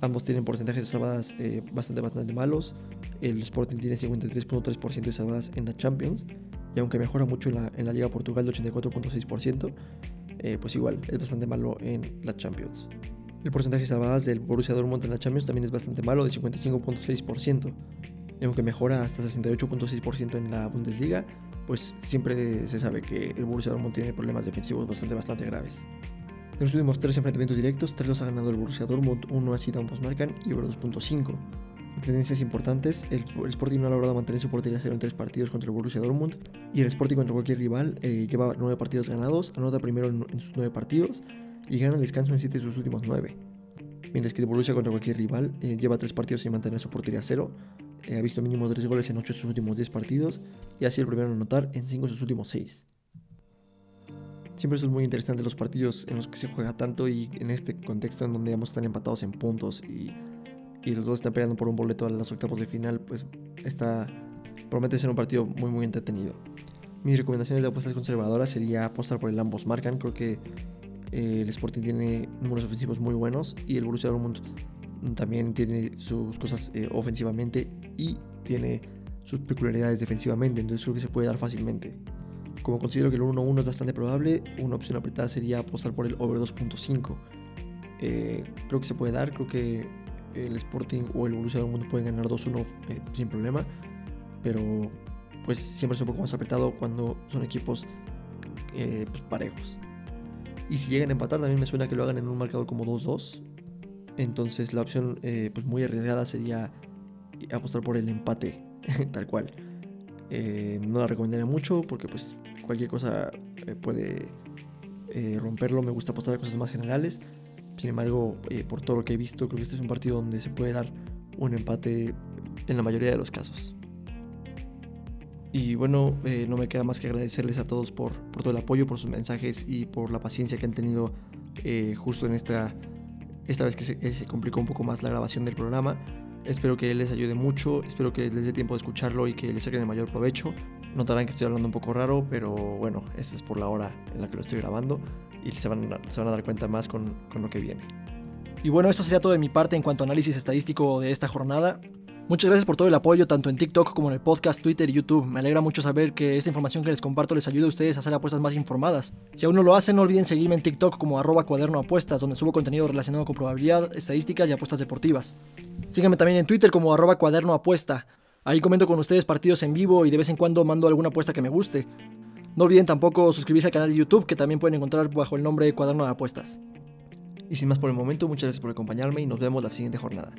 Ambos 0.00 0.24
tienen 0.24 0.44
porcentajes 0.44 0.84
de 0.84 0.90
salvadas 0.90 1.34
eh, 1.38 1.62
bastante, 1.72 2.02
bastante 2.02 2.32
malos. 2.32 2.74
El 3.20 3.40
Sporting 3.42 3.78
tiene 3.78 3.96
53.3% 3.96 5.00
de 5.00 5.12
salvadas 5.12 5.50
en 5.54 5.64
la 5.64 5.72
Champions 5.72 6.26
y 6.74 6.80
aunque 6.80 6.98
mejora 6.98 7.24
mucho 7.24 7.48
en 7.48 7.56
la, 7.56 7.72
en 7.76 7.86
la 7.86 7.92
Liga 7.92 8.08
Portugal 8.08 8.44
de 8.44 8.52
84.6%, 8.52 9.72
eh, 10.38 10.58
pues 10.60 10.74
igual 10.74 10.98
es 11.08 11.18
bastante 11.18 11.46
malo 11.46 11.76
en 11.80 12.20
la 12.22 12.36
Champions. 12.36 12.88
El 13.44 13.50
porcentaje 13.50 13.82
de 13.82 13.86
salvadas 13.86 14.24
del 14.24 14.40
Borussia 14.40 14.74
Dortmund 14.74 15.04
en 15.04 15.10
la 15.10 15.18
Champions 15.18 15.46
también 15.46 15.64
es 15.64 15.70
bastante 15.70 16.02
malo, 16.02 16.24
de 16.24 16.30
55.6%. 16.30 17.74
Y 18.40 18.44
aunque 18.44 18.62
mejora 18.62 19.02
hasta 19.02 19.22
68.6% 19.22 20.36
en 20.36 20.50
la 20.50 20.66
Bundesliga, 20.66 21.24
pues 21.66 21.94
siempre 21.98 22.66
se 22.68 22.78
sabe 22.78 23.02
que 23.02 23.30
el 23.30 23.44
Borussia 23.44 23.72
Dortmund 23.72 23.94
tiene 23.94 24.12
problemas 24.12 24.44
defensivos 24.44 24.86
bastante, 24.86 25.14
bastante 25.14 25.44
graves. 25.44 25.86
De 26.58 26.64
los 26.64 26.74
últimos 26.74 26.98
tres 26.98 27.16
enfrentamientos 27.16 27.56
directos, 27.56 27.94
tres 27.94 28.08
los 28.08 28.22
ha 28.22 28.26
ganado 28.26 28.50
el 28.50 28.56
Borussia 28.56 28.86
Dortmund, 28.86 29.26
uno 29.30 29.52
ha 29.52 29.58
sido 29.58 29.80
ambos 29.80 30.00
marcan 30.00 30.34
y 30.46 30.52
over 30.52 30.66
2.5. 30.66 31.34
Tendencias 32.02 32.40
importantes, 32.40 33.06
el, 33.10 33.24
Sporting 33.46 33.80
no 33.80 33.86
ha 33.86 33.90
logrado 33.90 34.14
mantener 34.14 34.40
su 34.40 34.50
portería 34.50 34.78
cero 34.80 34.94
en 34.94 34.98
tres 34.98 35.14
partidos 35.14 35.50
contra 35.50 35.68
el 35.68 35.74
Borussia 35.74 36.00
Dortmund 36.00 36.36
y 36.74 36.80
el 36.80 36.86
Sporting 36.88 37.16
contra 37.16 37.32
cualquier 37.32 37.58
rival 37.58 37.98
eh, 38.02 38.26
lleva 38.28 38.54
nueve 38.58 38.76
partidos 38.76 39.08
ganados, 39.08 39.52
anota 39.56 39.78
primero 39.78 40.08
en, 40.08 40.40
sus 40.40 40.54
nueve 40.56 40.70
partidos 40.70 41.22
y 41.68 41.78
gana 41.78 41.94
el 41.94 42.00
descanso 42.00 42.34
en 42.34 42.40
siete 42.40 42.58
de 42.58 42.64
sus 42.64 42.76
últimos 42.76 43.02
nueve. 43.06 43.36
Mientras 44.12 44.34
que 44.34 44.42
el 44.42 44.46
Borussia 44.46 44.74
contra 44.74 44.90
cualquier 44.90 45.16
rival 45.16 45.54
eh, 45.62 45.76
lleva 45.80 45.96
tres 45.96 46.12
partidos 46.12 46.42
sin 46.42 46.52
mantener 46.52 46.78
su 46.78 46.90
portería 46.90 47.22
cero, 47.22 47.52
eh, 48.06 48.18
ha 48.18 48.22
visto 48.22 48.42
mínimo 48.42 48.68
tres 48.68 48.86
goles 48.86 49.08
en 49.08 49.16
ocho 49.16 49.32
de 49.32 49.38
sus 49.38 49.46
últimos 49.46 49.76
diez 49.76 49.88
partidos 49.88 50.42
y 50.80 50.84
ha 50.84 50.90
sido 50.90 51.04
el 51.04 51.08
primero 51.08 51.28
en 51.28 51.36
anotar 51.36 51.70
en 51.72 51.86
cinco 51.86 52.06
de 52.06 52.12
sus 52.12 52.20
últimos 52.20 52.48
seis. 52.48 52.86
Siempre 54.56 54.78
son 54.78 54.90
muy 54.92 55.04
interesantes 55.04 55.42
los 55.42 55.54
partidos 55.54 56.06
en 56.08 56.16
los 56.16 56.28
que 56.28 56.36
se 56.36 56.48
juega 56.48 56.76
tanto 56.76 57.08
y 57.08 57.30
en 57.34 57.50
este 57.50 57.80
contexto 57.80 58.24
en 58.24 58.32
donde 58.34 58.52
ambos 58.52 58.70
están 58.70 58.84
empatados 58.84 59.22
en 59.22 59.32
puntos 59.32 59.82
y, 59.82 60.12
y 60.84 60.94
los 60.94 61.06
dos 61.06 61.18
están 61.18 61.32
peleando 61.32 61.56
por 61.56 61.68
un 61.68 61.76
boleto 61.76 62.06
a 62.06 62.10
los 62.10 62.30
octavos 62.32 62.60
de 62.60 62.66
final, 62.66 63.00
pues 63.00 63.26
está 63.64 64.06
promete 64.70 64.98
ser 64.98 65.10
un 65.10 65.16
partido 65.16 65.46
muy 65.46 65.70
muy 65.70 65.84
entretenido. 65.84 66.34
Mis 67.02 67.18
recomendaciones 67.18 67.62
de 67.62 67.68
apuestas 67.68 67.92
conservadoras 67.92 68.50
sería 68.50 68.86
apostar 68.86 69.18
por 69.18 69.30
el 69.30 69.38
ambos 69.38 69.66
marcan, 69.66 69.98
creo 69.98 70.14
que 70.14 70.38
eh, 71.12 71.42
el 71.42 71.48
Sporting 71.48 71.82
tiene 71.82 72.28
números 72.40 72.64
ofensivos 72.64 72.98
muy 72.98 73.14
buenos 73.14 73.56
y 73.66 73.76
el 73.76 73.84
Borussia 73.84 74.10
Dortmund 74.10 74.40
también 75.14 75.52
tiene 75.52 75.92
sus 75.98 76.38
cosas 76.38 76.70
eh, 76.74 76.88
ofensivamente 76.90 77.70
y 77.96 78.16
tiene 78.42 78.80
sus 79.22 79.40
peculiaridades 79.40 80.00
defensivamente, 80.00 80.60
entonces 80.60 80.84
creo 80.84 80.94
que 80.94 81.00
se 81.00 81.08
puede 81.08 81.26
dar 81.26 81.36
fácilmente. 81.36 81.94
Como 82.62 82.78
considero 82.78 83.10
que 83.10 83.16
el 83.16 83.22
1-1 83.22 83.58
es 83.58 83.64
bastante 83.64 83.92
probable, 83.92 84.42
una 84.62 84.76
opción 84.76 84.96
apretada 84.96 85.28
sería 85.28 85.58
apostar 85.58 85.92
por 85.92 86.06
el 86.06 86.14
over 86.18 86.38
2.5. 86.40 87.16
Eh, 88.00 88.44
creo 88.68 88.80
que 88.80 88.86
se 88.86 88.94
puede 88.94 89.12
dar, 89.12 89.32
creo 89.32 89.46
que 89.46 89.86
el 90.34 90.56
Sporting 90.56 91.04
o 91.14 91.26
el 91.26 91.34
Borussia 91.34 91.60
Dortmund 91.60 91.88
pueden 91.88 92.06
ganar 92.06 92.26
2-1 92.26 92.64
eh, 92.88 93.00
sin 93.12 93.28
problema, 93.28 93.64
pero 94.42 94.60
pues 95.44 95.58
siempre 95.58 95.94
es 95.94 96.00
un 96.00 96.08
poco 96.08 96.20
más 96.20 96.34
apretado 96.34 96.72
cuando 96.78 97.16
son 97.28 97.44
equipos 97.44 97.86
eh, 98.74 99.06
pues, 99.08 99.22
parejos. 99.22 99.78
Y 100.70 100.78
si 100.78 100.90
llegan 100.90 101.10
a 101.10 101.12
empatar, 101.12 101.40
también 101.40 101.60
me 101.60 101.66
suena 101.66 101.88
que 101.88 101.96
lo 101.96 102.04
hagan 102.04 102.18
en 102.18 102.28
un 102.28 102.38
marcador 102.38 102.66
como 102.66 102.84
2-2. 102.84 103.42
Entonces 104.16 104.72
la 104.72 104.80
opción 104.80 105.18
pues 105.20 105.66
muy 105.66 105.82
arriesgada 105.82 106.24
sería 106.24 106.72
apostar 107.52 107.82
por 107.82 107.96
el 107.96 108.08
empate, 108.08 108.64
tal 109.12 109.26
cual. 109.26 109.52
no 110.30 111.00
la 111.00 111.06
recomendaría 111.06 111.44
mucho 111.44 111.82
porque 111.82 112.08
pues 112.08 112.36
cualquier 112.64 112.88
cosa 112.88 113.30
eh, 113.66 113.74
puede 113.74 114.28
eh, 115.10 115.38
romperlo. 115.40 115.82
Me 115.82 115.90
gusta 115.90 116.12
apostar 116.12 116.34
a 116.34 116.38
cosas 116.38 116.56
más 116.56 116.70
generales. 116.70 117.20
Sin 117.76 117.90
embargo, 117.90 118.36
eh, 118.50 118.64
por 118.64 118.80
todo 118.80 118.98
lo 118.98 119.04
que 119.04 119.14
he 119.14 119.16
visto, 119.16 119.48
creo 119.48 119.56
que 119.56 119.62
este 119.62 119.76
es 119.76 119.80
un 119.80 119.88
partido 119.88 120.16
donde 120.16 120.40
se 120.40 120.50
puede 120.50 120.72
dar 120.72 120.92
un 121.38 121.54
empate 121.54 122.14
en 122.66 122.76
la 122.76 122.82
mayoría 122.82 123.10
de 123.10 123.16
los 123.16 123.30
casos. 123.30 123.74
Y 125.52 125.76
bueno, 125.76 126.16
no 126.48 126.56
me 126.56 126.66
queda 126.68 126.82
más 126.82 126.98
que 126.98 127.06
agradecerles 127.06 127.58
a 127.58 127.66
todos 127.66 127.92
por, 127.92 128.12
todo 128.32 128.50
el 128.50 128.56
apoyo, 128.56 128.86
por 128.86 128.98
sus 128.98 129.08
mensajes 129.08 129.64
y 129.68 129.86
por 129.86 130.10
la 130.10 130.18
paciencia 130.18 130.58
que 130.58 130.66
han 130.66 130.72
tenido 130.72 131.12
justo 131.96 132.26
en 132.26 132.34
esta, 132.34 132.74
esta 133.46 133.64
vez 133.64 133.76
que 133.76 133.84
se, 133.84 134.12
se, 134.12 134.26
complicó 134.26 134.58
un 134.58 134.66
poco 134.66 134.82
más 134.82 135.04
la 135.04 135.10
grabación 135.10 135.44
del 135.44 135.54
programa. 135.54 135.96
Espero 136.44 136.76
que 136.76 136.92
les 136.94 137.12
ayude 137.12 137.34
mucho, 137.34 137.84
espero 137.84 138.12
que 138.12 138.30
les 138.30 138.46
dé 138.46 138.52
tiempo 138.52 138.74
de 138.74 138.78
escucharlo 138.78 139.28
y 139.28 139.34
que 139.34 139.52
les 139.52 139.62
saquen 139.62 139.80
el 139.80 139.86
mayor 139.86 140.10
provecho. 140.10 140.52
Notarán 140.96 141.24
que 141.24 141.30
estoy 141.30 141.46
hablando 141.46 141.68
un 141.68 141.72
poco 141.72 141.92
raro, 141.92 142.26
pero 142.28 142.52
bueno, 142.52 143.04
esta 143.16 143.36
es 143.36 143.42
por 143.42 143.58
la 143.58 143.68
hora 143.68 143.94
en 144.12 144.22
la 144.22 144.28
que 144.28 144.36
lo 144.36 144.42
estoy 144.42 144.58
grabando 144.58 145.00
y 145.44 145.52
se 145.52 145.68
van, 145.68 145.92
a 145.92 146.30
dar 146.30 146.42
cuenta 146.42 146.66
más 146.66 146.88
con, 146.88 147.14
lo 147.34 147.50
que 147.50 147.60
viene. 147.60 147.82
Y 148.62 148.70
bueno, 148.70 148.88
esto 148.88 149.02
sería 149.02 149.20
todo 149.20 149.32
de 149.32 149.38
mi 149.38 149.50
parte 149.50 149.76
en 149.76 149.82
cuanto 149.82 150.04
a 150.04 150.06
análisis 150.06 150.36
estadístico 150.36 151.00
de 151.00 151.10
esta 151.10 151.28
jornada. 151.28 151.80
Muchas 152.26 152.48
gracias 152.48 152.64
por 152.64 152.76
todo 152.76 152.88
el 152.88 152.94
apoyo, 152.94 153.26
tanto 153.26 153.50
en 153.50 153.56
TikTok 153.56 153.92
como 153.92 154.08
en 154.08 154.14
el 154.14 154.20
podcast, 154.20 154.62
Twitter 154.62 154.88
y 154.88 154.94
YouTube. 154.94 155.26
Me 155.26 155.40
alegra 155.40 155.60
mucho 155.60 155.82
saber 155.82 156.14
que 156.14 156.38
esta 156.38 156.48
información 156.48 156.82
que 156.82 156.90
les 156.90 157.02
comparto 157.02 157.34
les 157.34 157.46
ayuda 157.46 157.66
a 157.66 157.68
ustedes 157.68 157.96
a 157.96 158.00
hacer 158.00 158.14
apuestas 158.14 158.40
más 158.40 158.54
informadas. 158.54 159.12
Si 159.34 159.44
aún 159.44 159.54
no 159.54 159.62
lo 159.62 159.76
hacen, 159.76 159.96
no 159.96 160.02
olviden 160.02 160.24
seguirme 160.24 160.54
en 160.54 160.62
TikTok 160.62 160.96
como 160.96 161.18
arroba 161.18 161.44
donde 161.44 162.36
subo 162.36 162.52
contenido 162.52 162.88
relacionado 162.88 163.26
con 163.26 163.36
probabilidad, 163.36 163.94
estadísticas 163.94 164.48
y 164.48 164.52
apuestas 164.52 164.78
deportivas. 164.78 165.36
Síganme 165.90 166.16
también 166.16 166.38
en 166.38 166.46
Twitter 166.46 166.70
como 166.70 166.94
arroba 166.94 167.18
cuaderno. 167.18 167.60
Ahí 168.46 168.60
comento 168.62 168.86
con 168.86 168.98
ustedes 168.98 169.26
partidos 169.26 169.62
en 169.62 169.74
vivo 169.74 170.06
y 170.06 170.10
de 170.10 170.16
vez 170.16 170.30
en 170.30 170.36
cuando 170.36 170.64
mando 170.64 170.88
alguna 170.88 171.08
apuesta 171.08 171.34
que 171.34 171.42
me 171.42 171.50
guste. 171.50 171.86
No 172.56 172.64
olviden 172.64 172.86
tampoco 172.86 173.32
suscribirse 173.32 173.68
al 173.68 173.72
canal 173.72 173.88
de 173.90 173.96
YouTube 173.96 174.26
que 174.26 174.36
también 174.36 174.60
pueden 174.60 174.76
encontrar 174.76 175.12
bajo 175.12 175.36
el 175.36 175.42
nombre 175.42 175.66
de 175.66 175.74
Cuaderno 175.74 176.04
de 176.04 176.10
Apuestas. 176.10 176.60
Y 177.50 177.56
sin 177.56 177.68
más 177.68 177.78
por 177.78 177.90
el 177.90 177.96
momento, 177.96 178.28
muchas 178.28 178.44
gracias 178.44 178.60
por 178.60 178.70
acompañarme 178.70 179.22
y 179.22 179.26
nos 179.26 179.40
vemos 179.40 179.62
la 179.62 179.70
siguiente 179.70 179.98
jornada. 179.98 180.32